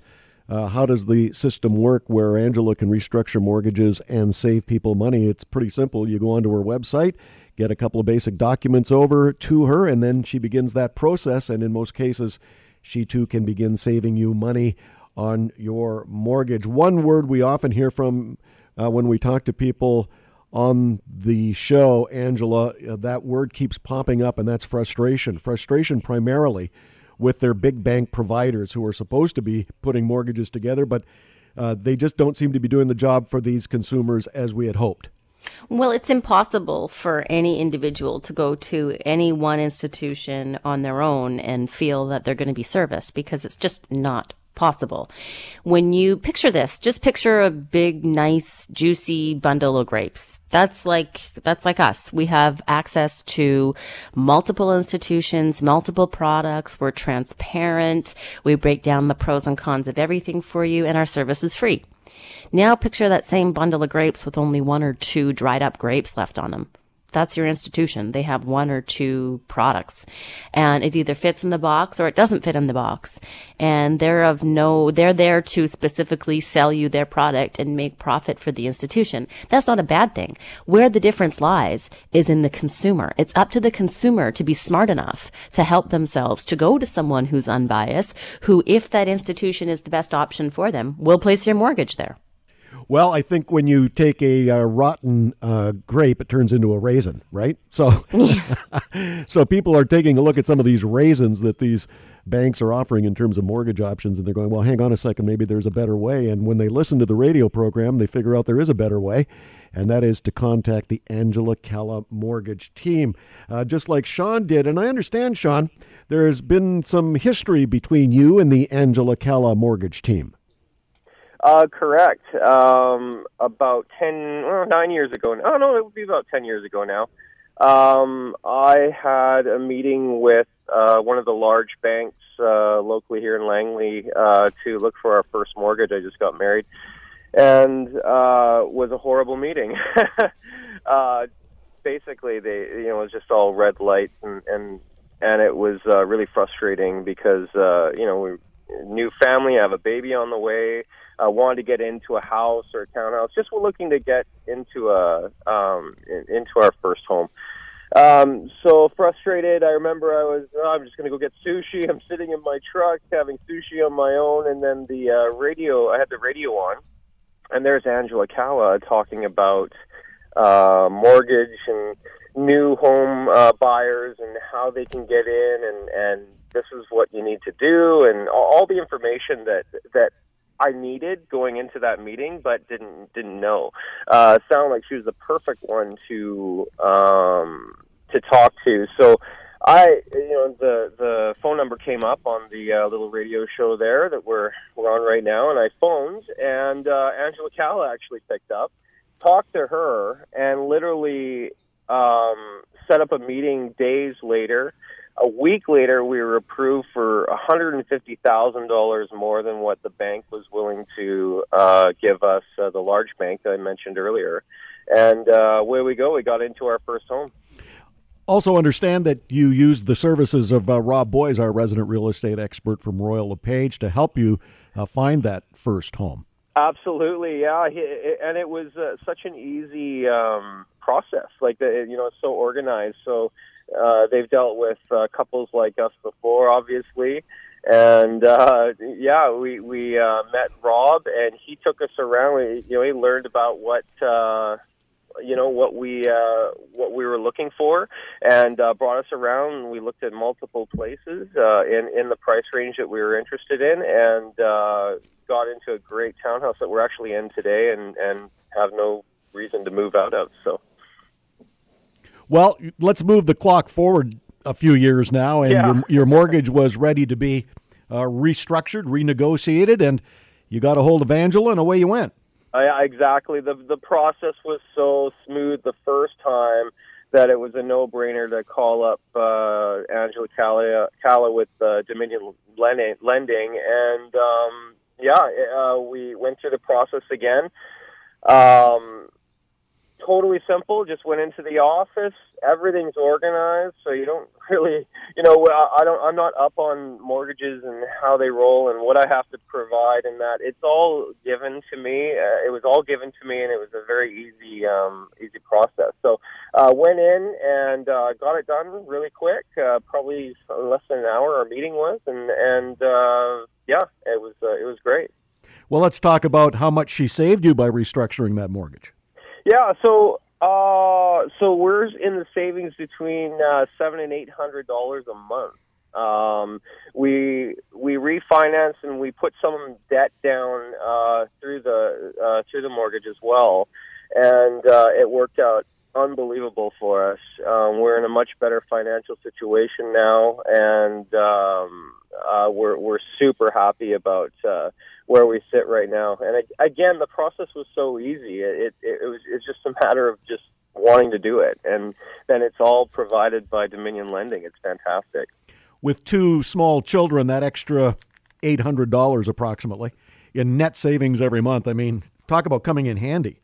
uh, 0.49 0.67
how 0.67 0.85
does 0.85 1.07
the 1.07 1.33
system 1.33 1.77
work 1.77 2.05
where 2.09 2.37
Angela 2.37 2.75
can 2.75 2.91
restructure 2.91 3.41
mortgages 3.41 4.01
and 4.09 4.35
save 4.35 4.67
people 4.67 4.97
money? 4.97 5.27
It's 5.29 5.45
pretty 5.45 5.69
simple. 5.69 6.09
You 6.09 6.19
go 6.19 6.31
onto 6.31 6.51
her 6.51 6.65
website, 6.65 7.15
get 7.59 7.73
a 7.73 7.77
couple 7.77 7.99
of 7.99 8.07
basic 8.07 8.37
documents 8.37 8.93
over 8.93 9.33
to 9.33 9.65
her, 9.65 9.89
and 9.89 10.01
then 10.01 10.23
she 10.23 10.39
begins 10.39 10.75
that 10.75 10.95
process. 10.95 11.51
And 11.51 11.61
in 11.61 11.73
most 11.73 11.93
cases, 11.93 12.39
she 12.81 13.05
too 13.05 13.27
can 13.27 13.45
begin 13.45 13.77
saving 13.77 14.17
you 14.17 14.33
money 14.33 14.77
on 15.17 15.51
your 15.57 16.05
mortgage. 16.09 16.67
One 16.67 17.03
word 17.03 17.29
we 17.29 17.43
often 17.43 17.73
hear 17.73 17.91
from 17.91 18.39
uh, 18.81 18.89
when 18.89 19.09
we 19.09 19.19
talk 19.19 19.45
to 19.45 19.53
people 19.53 20.09
on 20.53 21.01
the 21.05 21.53
show, 21.53 22.07
Angela, 22.13 22.75
uh, 22.89 22.95
that 22.95 23.25
word 23.25 23.53
keeps 23.53 23.77
popping 23.77 24.23
up, 24.23 24.39
and 24.39 24.47
that's 24.47 24.65
frustration. 24.65 25.37
Frustration 25.37 26.01
primarily 26.01 26.71
with 27.19 27.41
their 27.41 27.55
big 27.55 27.83
bank 27.83 28.13
providers 28.13 28.75
who 28.75 28.87
are 28.87 28.93
supposed 28.93 29.35
to 29.35 29.43
be 29.43 29.67
putting 29.83 30.05
mortgages 30.05 30.49
together, 30.49 30.87
but 30.87 31.03
uh, 31.57 31.75
they 31.77 31.97
just 31.97 32.17
don't 32.17 32.37
seem 32.37 32.53
to 32.53 32.61
be 32.61 32.69
doing 32.69 32.87
the 32.87 32.95
job 32.95 33.29
for 33.29 33.41
these 33.41 33.67
consumers 33.67 34.29
as 34.29 34.55
we 34.55 34.69
had 34.69 34.77
hoped. 34.77 35.09
Well, 35.69 35.91
it's 35.91 36.11
impossible 36.11 36.89
for 36.89 37.25
any 37.29 37.61
individual 37.61 38.21
to 38.21 38.33
go 38.33 38.55
to 38.55 38.97
any 39.05 39.33
one 39.33 39.61
institution 39.61 40.59
on 40.65 40.83
their 40.83 41.03
own 41.03 41.41
and 41.41 41.71
feel 41.71 42.07
that 42.09 42.25
they're 42.25 42.35
going 42.35 42.49
to 42.49 42.55
be 42.55 42.63
serviced 42.63 43.15
because 43.15 43.45
it's 43.45 43.57
just 43.57 43.91
not 43.91 44.35
possible. 44.59 45.09
When 45.63 45.93
you 45.95 46.17
picture 46.17 46.51
this, 46.51 46.79
just 46.79 47.01
picture 47.01 47.41
a 47.41 47.51
big, 47.51 48.05
nice, 48.05 48.67
juicy 48.67 49.35
bundle 49.35 49.79
of 49.79 49.87
grapes. 49.87 50.41
That's 50.51 50.85
like, 50.85 51.21
that's 51.45 51.65
like 51.65 51.79
us. 51.79 52.13
We 52.13 52.27
have 52.27 52.61
access 52.67 53.23
to 53.23 53.75
multiple 54.15 54.77
institutions, 54.77 55.63
multiple 55.63 56.09
products. 56.09 56.81
We're 56.81 56.91
transparent. 56.91 58.15
We 58.45 58.57
break 58.57 58.83
down 58.83 59.09
the 59.09 59.15
pros 59.15 59.47
and 59.47 59.57
cons 59.57 59.89
of 59.89 59.99
everything 59.99 60.43
for 60.43 60.65
you 60.65 60.85
and 60.85 60.99
our 60.99 61.07
service 61.07 61.45
is 61.45 61.55
free. 61.55 61.85
Now 62.53 62.75
picture 62.75 63.09
that 63.09 63.25
same 63.25 63.53
bundle 63.53 63.83
of 63.83 63.91
grapes 63.91 64.25
with 64.25 64.39
only 64.39 64.61
one 64.61 64.83
or 64.83 64.95
two 64.95 65.33
dried 65.33 65.63
up 65.63 65.79
grapes 65.79 66.17
left 66.17 66.39
on 66.39 66.51
them. 66.51 66.71
That's 67.11 67.39
your 67.39 67.47
institution. 67.47 68.13
They 68.13 68.23
have 68.23 68.45
one 68.45 68.71
or 68.71 68.83
two 68.83 69.41
products 69.49 70.05
and 70.53 70.85
it 70.85 70.95
either 70.95 71.15
fits 71.15 71.43
in 71.43 71.49
the 71.49 71.59
box 71.59 71.99
or 71.99 72.07
it 72.07 72.15
doesn't 72.15 72.45
fit 72.45 72.55
in 72.55 72.67
the 72.67 72.75
box. 72.75 73.19
And 73.59 73.99
they're 73.99 74.23
of 74.23 74.43
no, 74.43 74.91
they're 74.91 75.15
there 75.15 75.41
to 75.41 75.67
specifically 75.69 76.41
sell 76.41 76.71
you 76.71 76.91
their 76.91 77.07
product 77.07 77.59
and 77.59 77.77
make 77.77 77.99
profit 77.99 78.39
for 78.39 78.53
the 78.53 78.67
institution. 78.67 79.27
That's 79.49 79.67
not 79.67 79.79
a 79.79 79.85
bad 79.85 80.15
thing. 80.15 80.37
Where 80.67 80.91
the 80.91 81.01
difference 81.01 81.41
lies 81.41 81.89
is 82.13 82.29
in 82.29 82.43
the 82.43 82.51
consumer. 82.51 83.13
It's 83.17 83.33
up 83.35 83.51
to 83.53 83.61
the 83.61 83.71
consumer 83.71 84.31
to 84.33 84.45
be 84.45 84.55
smart 84.55 84.91
enough 84.91 85.31
to 85.53 85.65
help 85.65 85.89
themselves 85.89 86.45
to 86.45 86.57
go 86.57 86.79
to 86.79 86.85
someone 86.85 87.27
who's 87.27 87.49
unbiased, 87.49 88.13
who, 88.43 88.63
if 88.67 88.91
that 88.91 89.09
institution 89.09 89.71
is 89.71 89.83
the 89.83 89.91
best 89.91 90.13
option 90.13 90.51
for 90.51 90.71
them, 90.71 90.95
will 90.99 91.19
place 91.19 91.47
your 91.47 91.57
mortgage 91.57 91.97
there. 91.97 92.19
Well, 92.91 93.13
I 93.13 93.21
think 93.21 93.51
when 93.53 93.67
you 93.67 93.91
take 93.91 94.23
a 94.23 94.49
uh, 94.49 94.63
rotten 94.63 95.35
uh, 95.43 95.73
grape, 95.87 96.23
it 96.23 96.29
turns 96.31 96.55
into 96.55 96.73
a 96.73 96.79
raisin, 96.79 97.23
right? 97.31 97.59
So, 97.69 98.03
so 99.29 99.45
people 99.45 99.77
are 99.77 99.85
taking 99.85 100.17
a 100.17 100.23
look 100.23 100.39
at 100.39 100.47
some 100.47 100.59
of 100.59 100.65
these 100.65 100.85
raisins 100.85 101.43
that 101.43 101.59
these 101.59 101.87
banks 102.27 102.63
are 102.63 102.73
offering 102.73 103.05
in 103.05 103.15
terms 103.15 103.37
of 103.37 103.45
mortgage 103.45 103.83
options, 103.83 104.17
and 104.17 104.27
they're 104.27 104.33
going, 104.33 104.49
"Well, 104.49 104.63
hang 104.63 104.81
on 104.81 104.91
a 104.91 104.97
second, 104.97 105.27
maybe 105.27 105.45
there's 105.45 105.67
a 105.67 105.71
better 105.71 105.99
way." 105.99 106.31
And 106.31 106.47
when 106.47 106.57
they 106.57 106.71
listen 106.71 106.99
to 106.99 107.07
the 107.07 107.15
radio 107.15 107.51
program, 107.51 107.99
they 107.99 108.07
figure 108.07 108.35
out 108.35 108.47
there 108.47 108.59
is 108.59 108.71
a 108.71 108.75
better 108.75 108.99
way, 108.99 109.27
and 109.75 109.91
that 109.91 110.03
is 110.03 110.23
to 110.23 110.33
contact 110.33 110.89
the 110.89 111.03
Angela 111.09 111.57
Calla 111.57 112.05
Mortgage 112.09 112.73
Team, 112.73 113.15
uh, 113.51 113.67
just 113.67 113.91
like 113.91 114.07
Sean 114.07 114.47
did. 114.47 114.67
And 114.67 114.81
I 114.81 114.89
understand, 114.89 115.37
Sean, 115.37 115.69
there 116.09 116.27
has 116.27 116.41
been 116.41 116.83
some 116.83 117.17
history 117.17 117.67
between 117.67 118.13
you 118.13 118.39
and 118.39 118.51
the 118.51 118.71
Angela 118.73 119.15
Calla 119.15 119.55
Mortgage 119.55 120.01
Team. 120.01 120.35
Uh, 121.41 121.67
correct. 121.69 122.25
Um, 122.35 123.25
about 123.39 123.87
ten, 123.99 124.43
well, 124.45 124.67
nine 124.67 124.91
years 124.91 125.13
ago. 125.13 125.37
Oh 125.45 125.57
no, 125.57 125.77
it 125.77 125.85
would 125.85 125.95
be 125.95 126.03
about 126.03 126.27
ten 126.31 126.45
years 126.45 126.65
ago 126.65 126.85
now. 126.85 127.09
Um, 127.61 128.37
I 128.45 128.91
had 129.03 129.47
a 129.47 129.59
meeting 129.59 130.21
with 130.21 130.47
uh, 130.73 131.01
one 131.01 131.19
of 131.19 131.25
the 131.25 131.33
large 131.33 131.71
banks 131.83 132.17
uh, 132.39 132.81
locally 132.81 133.21
here 133.21 133.37
in 133.37 133.47
Langley 133.47 134.07
uh, 134.15 134.51
to 134.65 134.79
look 134.79 134.95
for 135.01 135.17
our 135.17 135.25
first 135.33 135.53
mortgage. 135.57 135.91
I 135.93 136.01
just 136.01 136.19
got 136.19 136.39
married, 136.39 136.67
and 137.35 137.89
uh, 137.89 138.63
was 138.65 138.91
a 138.93 138.99
horrible 138.99 139.37
meeting. 139.37 139.75
uh, 140.87 141.27
basically, 141.83 142.41
they 142.41 142.67
you 142.79 142.89
know 142.89 143.01
it 143.01 143.03
was 143.05 143.13
just 143.13 143.31
all 143.31 143.55
red 143.55 143.81
lights 143.81 144.15
and 144.23 144.43
and 144.47 144.81
and 145.21 145.43
it 145.43 145.57
was 145.57 145.81
uh, 145.87 146.05
really 146.05 146.27
frustrating 146.33 147.05
because 147.05 147.49
uh, 147.55 147.91
you 147.93 148.07
know 148.07 148.21
we 148.21 148.31
new 148.87 149.11
family, 149.23 149.59
I 149.59 149.63
have 149.63 149.73
a 149.73 149.79
baby 149.79 150.15
on 150.15 150.31
the 150.31 150.39
way 150.39 150.85
I 151.19 151.29
wanted 151.29 151.57
to 151.57 151.63
get 151.63 151.81
into 151.81 152.17
a 152.17 152.21
house 152.21 152.67
or 152.75 152.83
a 152.83 152.87
townhouse. 152.89 153.31
Just 153.35 153.51
we're 153.53 153.63
looking 153.63 153.91
to 153.91 153.99
get 153.99 154.27
into 154.47 154.91
a 154.91 155.31
um, 155.47 155.97
into 156.07 156.53
our 156.63 156.73
first 156.83 157.03
home. 157.07 157.29
Um, 157.97 158.51
so 158.63 158.91
frustrated. 158.97 159.63
I 159.65 159.71
remember 159.71 160.13
I 160.13 160.23
was, 160.23 160.47
oh, 160.57 160.69
I'm 160.69 160.85
just 160.85 160.97
going 160.99 161.11
to 161.11 161.11
go 161.11 161.19
get 161.19 161.33
sushi. 161.45 161.89
I'm 161.89 162.01
sitting 162.09 162.33
in 162.33 162.43
my 162.43 162.59
truck 162.71 163.01
having 163.11 163.39
sushi 163.49 163.85
on 163.85 163.95
my 163.95 164.13
own, 164.13 164.47
and 164.47 164.63
then 164.63 164.87
the 164.89 165.11
uh, 165.11 165.37
radio. 165.37 165.89
I 165.89 165.99
had 165.99 166.11
the 166.11 166.19
radio 166.19 166.51
on, 166.51 166.77
and 167.51 167.65
there's 167.65 167.87
Angela 167.87 168.27
Calla 168.27 168.79
talking 168.79 169.25
about 169.25 169.73
uh, 170.37 170.89
mortgage 170.91 171.59
and 171.67 171.97
new 172.37 172.77
home 172.77 173.29
uh, 173.29 173.53
buyers 173.55 174.19
and 174.21 174.37
how 174.53 174.71
they 174.71 174.85
can 174.85 175.07
get 175.07 175.27
in, 175.27 175.59
and 175.65 175.89
and 175.89 176.27
this 176.53 176.65
is 176.77 176.85
what 176.91 177.09
you 177.13 177.23
need 177.23 177.41
to 177.45 177.53
do, 177.59 178.05
and 178.05 178.29
all, 178.29 178.67
the 178.67 178.79
information 178.79 179.45
that 179.45 179.65
that 179.95 180.11
I 180.61 180.73
needed 180.73 181.29
going 181.29 181.57
into 181.57 181.79
that 181.81 182.03
meeting, 182.03 182.41
but 182.43 182.69
didn't 182.69 183.13
didn't 183.15 183.41
know. 183.41 183.71
Uh, 184.07 184.39
sounded 184.51 184.75
like 184.75 184.83
she 184.89 184.97
was 184.97 185.05
the 185.05 185.13
perfect 185.13 185.63
one 185.63 185.97
to 186.09 186.67
um, 186.83 187.75
to 188.13 188.21
talk 188.21 188.53
to. 188.65 188.87
So 188.99 189.17
I, 189.65 190.01
you 190.13 190.29
know, 190.31 190.57
the 190.59 190.93
the 190.97 191.35
phone 191.43 191.57
number 191.57 191.77
came 191.77 192.05
up 192.05 192.21
on 192.25 192.49
the 192.51 192.73
uh, 192.73 192.89
little 192.89 193.11
radio 193.11 193.47
show 193.57 193.77
there 193.77 194.09
that 194.09 194.25
we're 194.25 194.53
we're 194.77 194.93
on 194.93 195.07
right 195.07 195.25
now, 195.25 195.51
and 195.51 195.59
I 195.59 195.69
phoned, 195.81 196.25
and 196.41 196.87
uh, 196.87 197.11
Angela 197.19 197.51
Calla 197.57 197.93
actually 197.93 198.21
picked 198.29 198.51
up, 198.51 198.73
talked 199.21 199.53
to 199.55 199.67
her, 199.67 200.27
and 200.33 200.69
literally 200.69 201.51
um, 201.89 202.63
set 202.87 203.01
up 203.01 203.13
a 203.13 203.19
meeting 203.19 203.75
days 203.79 204.15
later 204.23 204.75
a 205.21 205.29
week 205.29 205.69
later, 205.69 206.05
we 206.05 206.21
were 206.21 206.37
approved 206.37 206.89
for 206.93 207.29
$150,000 207.49 209.07
more 209.13 209.43
than 209.43 209.59
what 209.59 209.83
the 209.83 209.91
bank 209.91 210.25
was 210.31 210.45
willing 210.53 210.85
to 210.97 211.45
uh, 211.53 211.93
give 212.01 212.23
us, 212.23 212.43
uh, 212.63 212.71
the 212.71 212.81
large 212.81 213.09
bank 213.19 213.43
that 213.45 213.51
I 213.51 213.57
mentioned 213.57 213.99
earlier. 213.99 214.43
And 214.89 215.29
uh, 215.29 215.61
where 215.63 215.85
we 215.85 215.95
go, 215.95 216.15
we 216.15 216.23
got 216.23 216.43
into 216.43 216.67
our 216.67 216.81
first 216.87 217.07
home. 217.09 217.33
Also, 218.27 218.57
understand 218.57 219.07
that 219.07 219.23
you 219.29 219.49
used 219.49 219.87
the 219.87 219.97
services 219.97 220.53
of 220.53 220.69
uh, 220.69 220.81
Rob 220.81 221.11
Boies, 221.11 221.39
our 221.39 221.51
resident 221.51 221.89
real 221.89 222.09
estate 222.09 222.39
expert 222.39 222.83
from 222.83 223.01
Royal 223.01 223.31
LePage, 223.31 223.79
to 223.79 223.89
help 223.89 224.19
you 224.19 224.39
uh, 224.77 224.85
find 224.85 225.23
that 225.23 225.45
first 225.55 225.97
home. 225.97 226.27
Absolutely, 226.55 227.41
yeah, 227.41 227.65
and 227.65 228.37
it 228.37 228.49
was 228.49 228.77
uh, 228.77 228.97
such 229.07 229.21
an 229.25 229.35
easy 229.35 230.09
um, 230.09 230.67
process. 230.81 231.29
Like 231.41 231.59
the, 231.59 231.87
you 231.89 231.97
know, 231.97 232.07
it's 232.07 232.17
so 232.21 232.33
organized. 232.33 232.97
So 233.05 233.33
uh, 233.77 234.07
they've 234.11 234.29
dealt 234.29 234.57
with 234.57 234.79
uh, 234.91 235.07
couples 235.15 235.49
like 235.53 235.79
us 235.79 235.93
before, 236.03 236.49
obviously, 236.51 237.25
and 237.65 238.25
uh, 238.25 238.73
yeah, 238.81 239.33
we 239.33 239.61
we 239.61 239.99
uh, 239.99 240.23
met 240.33 240.51
Rob, 240.63 241.03
and 241.07 241.35
he 241.45 241.57
took 241.57 241.81
us 241.83 241.91
around. 241.99 242.37
We, 242.37 242.65
you 242.69 242.77
know, 242.77 242.83
he 242.83 242.93
learned 242.93 243.27
about 243.27 243.59
what. 243.59 243.85
Uh, 244.01 244.57
you 245.21 245.35
know 245.35 245.49
what 245.49 245.75
we 245.75 246.07
uh, 246.09 246.51
what 246.73 246.93
we 246.93 247.05
were 247.05 247.19
looking 247.19 247.51
for, 247.57 247.89
and 248.23 248.61
uh, 248.61 248.75
brought 248.75 248.99
us 248.99 249.11
around. 249.11 249.71
We 249.71 249.81
looked 249.81 250.03
at 250.05 250.13
multiple 250.13 250.69
places 250.75 251.29
uh, 251.37 251.65
in 251.65 251.91
in 251.99 252.09
the 252.09 252.17
price 252.17 252.45
range 252.53 252.77
that 252.79 252.89
we 252.89 253.01
were 253.01 253.19
interested 253.19 253.61
in, 253.61 253.83
and 253.85 254.39
uh, 254.39 255.01
got 255.27 255.49
into 255.49 255.73
a 255.73 255.79
great 255.79 256.15
townhouse 256.23 256.57
that 256.61 256.69
we're 256.69 256.85
actually 256.85 257.15
in 257.15 257.31
today, 257.35 257.73
and 257.77 257.97
and 257.97 258.31
have 258.57 258.71
no 258.73 259.05
reason 259.33 259.65
to 259.65 259.71
move 259.71 259.95
out 259.95 260.15
of. 260.15 260.31
So 260.45 260.61
well, 262.29 262.59
let's 262.79 263.05
move 263.05 263.27
the 263.27 263.35
clock 263.35 263.69
forward 263.69 264.15
a 264.45 264.55
few 264.55 264.75
years 264.75 265.13
now, 265.13 265.43
and 265.43 265.53
yeah. 265.53 265.67
your, 265.67 265.85
your 265.89 266.07
mortgage 266.07 266.49
was 266.49 266.77
ready 266.77 267.07
to 267.07 267.17
be 267.17 267.47
uh, 267.91 268.03
restructured, 268.03 268.85
renegotiated, 268.85 269.87
and 269.87 270.03
you 270.49 270.61
got 270.61 270.77
a 270.77 270.83
hold 270.83 271.03
of 271.03 271.11
Angela, 271.11 271.51
and 271.51 271.61
away 271.61 271.79
you 271.79 271.89
went. 271.89 272.13
Uh, 272.55 272.61
exactly. 272.81 273.41
The 273.41 273.55
the 273.55 273.77
process 273.77 274.35
was 274.45 274.61
so 274.75 275.11
smooth 275.27 275.63
the 275.65 275.75
first 275.85 276.15
time 276.25 276.71
that 277.13 277.31
it 277.31 277.39
was 277.39 277.53
a 277.55 277.63
no 277.63 277.87
brainer 277.87 278.29
to 278.31 278.45
call 278.45 278.85
up 278.85 279.01
uh, 279.15 279.83
Angela 279.93 280.29
Calla, 280.35 280.89
Calla 281.03 281.33
with 281.33 281.49
uh, 281.61 281.83
Dominion 281.83 282.33
Lending, 282.57 283.61
and 283.67 284.15
um, 284.15 284.75
yeah, 285.01 285.21
uh, 285.57 285.79
we 285.79 286.15
went 286.15 286.41
through 286.41 286.51
the 286.51 286.59
process 286.59 287.03
again. 287.11 287.51
Um, 288.27 289.09
totally 290.05 290.41
simple. 290.47 290.85
Just 290.85 291.05
went 291.05 291.21
into 291.21 291.43
the 291.43 291.59
office. 291.59 292.15
Everything's 292.49 292.97
organized, 292.97 293.75
so 293.85 293.93
you 293.93 294.05
don't 294.07 294.29
really, 294.51 294.87
you 295.17 295.23
know, 295.23 295.47
I 295.47 295.85
don't. 295.85 296.01
I'm 296.03 296.17
not 296.17 296.33
up 296.39 296.55
on 296.57 297.01
mortgages 297.01 297.63
and 297.65 297.85
how 298.01 298.17
they 298.17 298.29
roll 298.29 298.71
and 298.71 298.81
what 298.83 298.97
I 298.97 299.07
have 299.09 299.29
to 299.31 299.39
provide 299.47 300.05
and 300.05 300.21
that. 300.21 300.39
It's 300.41 300.63
all 300.63 301.13
given 301.25 301.61
to 301.73 301.77
me. 301.77 302.13
Uh, 302.13 302.47
it 302.47 302.53
was 302.53 302.63
all 302.65 302.83
given 302.83 303.13
to 303.21 303.29
me, 303.29 303.43
and 303.43 303.53
it 303.53 303.59
was 303.59 303.71
a 303.75 303.85
very 303.87 304.13
easy, 304.13 304.67
um, 304.67 305.09
easy 305.21 305.39
process. 305.45 305.93
So 306.03 306.21
uh, 306.55 306.73
went 306.75 306.99
in 306.99 307.35
and 307.45 307.89
uh, 307.89 308.13
got 308.21 308.37
it 308.37 308.47
done 308.47 308.87
really 308.87 309.11
quick. 309.11 309.47
Uh, 309.57 309.81
probably 309.81 310.35
less 310.49 310.83
than 310.89 311.01
an 311.01 311.05
hour. 311.07 311.37
Our 311.37 311.45
meeting 311.45 311.75
was, 311.75 312.01
and 312.07 312.31
and 312.31 312.83
uh, 312.83 313.47
yeah, 313.67 313.87
it 314.07 314.21
was 314.21 314.35
uh, 314.43 314.57
it 314.57 314.65
was 314.65 314.79
great. 314.83 315.11
Well, 315.71 315.83
let's 315.83 316.01
talk 316.01 316.25
about 316.25 316.55
how 316.55 316.71
much 316.71 316.89
she 316.89 317.07
saved 317.07 317.45
you 317.45 317.55
by 317.55 317.69
restructuring 317.69 318.37
that 318.37 318.51
mortgage. 318.51 318.95
Yeah, 319.49 319.73
so 319.85 320.21
Uh, 320.41 321.27
so 321.41 321.55
we're 321.55 321.87
in 321.87 322.15
the 322.17 322.27
savings 322.33 322.73
between 322.79 323.33
uh, 323.43 323.67
seven 323.77 323.99
and 323.99 324.13
eight 324.13 324.31
hundred 324.31 324.67
dollars 324.69 325.05
a 325.11 325.15
month. 325.15 325.55
Um, 325.95 326.61
we 326.95 327.57
we 327.75 327.95
refinance 327.95 328.75
and 328.85 329.01
we 329.01 329.11
put 329.11 329.35
some 329.43 329.77
debt 329.91 330.13
down 330.23 330.75
uh, 330.85 331.25
through 331.41 331.63
the 331.63 332.13
uh, 332.25 332.43
through 332.49 332.63
the 332.63 332.69
mortgage 332.69 333.07
as 333.11 333.17
well, 333.21 333.67
and 334.15 334.65
uh, 334.65 334.89
it 334.97 335.11
worked 335.11 335.41
out 335.41 335.67
unbelievable 335.95 336.73
for 336.79 337.13
us. 337.13 337.19
Um, 337.45 337.81
we're 337.81 337.99
in 337.99 338.05
a 338.05 338.09
much 338.09 338.31
better 338.39 338.63
financial 338.71 339.17
situation 339.25 339.93
now, 339.93 340.41
and 340.47 341.13
um, 341.15 341.95
uh, 342.15 342.49
we're 342.49 342.79
we're 342.79 343.01
super 343.19 343.51
happy 343.53 343.93
about 343.93 344.33
uh, 344.49 344.71
where 345.09 345.27
we 345.27 345.41
sit 345.51 345.67
right 345.67 345.89
now. 345.91 346.19
And 346.21 346.45
again, 346.61 346.99
the 346.99 347.07
process 347.07 347.49
was 347.57 347.67
so 347.75 347.99
easy. 347.99 348.41
It, 348.41 348.75
it, 348.83 349.01
it 349.03 349.09
was 349.09 349.21
it's 349.29 349.45
just 349.45 349.61
a 349.67 349.73
matter 349.85 350.09
of 350.09 350.19
just 350.29 350.43
wanting 350.75 351.11
to 351.11 351.19
do 351.19 351.41
it, 351.41 351.59
and 351.65 351.95
then 352.29 352.43
it's 352.43 352.61
all 352.61 352.87
provided 352.87 353.51
by 353.51 353.67
Dominion 353.67 354.13
Lending. 354.13 354.45
It's 354.45 354.59
fantastic. 354.63 355.29
With 355.81 356.05
two 356.05 356.43
small 356.43 356.83
children, 356.83 357.27
that 357.27 357.43
extra 357.43 357.97
eight 358.43 358.61
hundred 358.61 358.91
dollars 358.91 359.29
approximately 359.29 359.93
in 360.35 360.57
net 360.57 360.77
savings 360.77 361.21
every 361.21 361.41
month. 361.41 361.67
I 361.67 361.73
mean, 361.73 362.03
talk 362.27 362.47
about 362.47 362.63
coming 362.63 362.87
in 362.87 362.99
handy. 362.99 363.41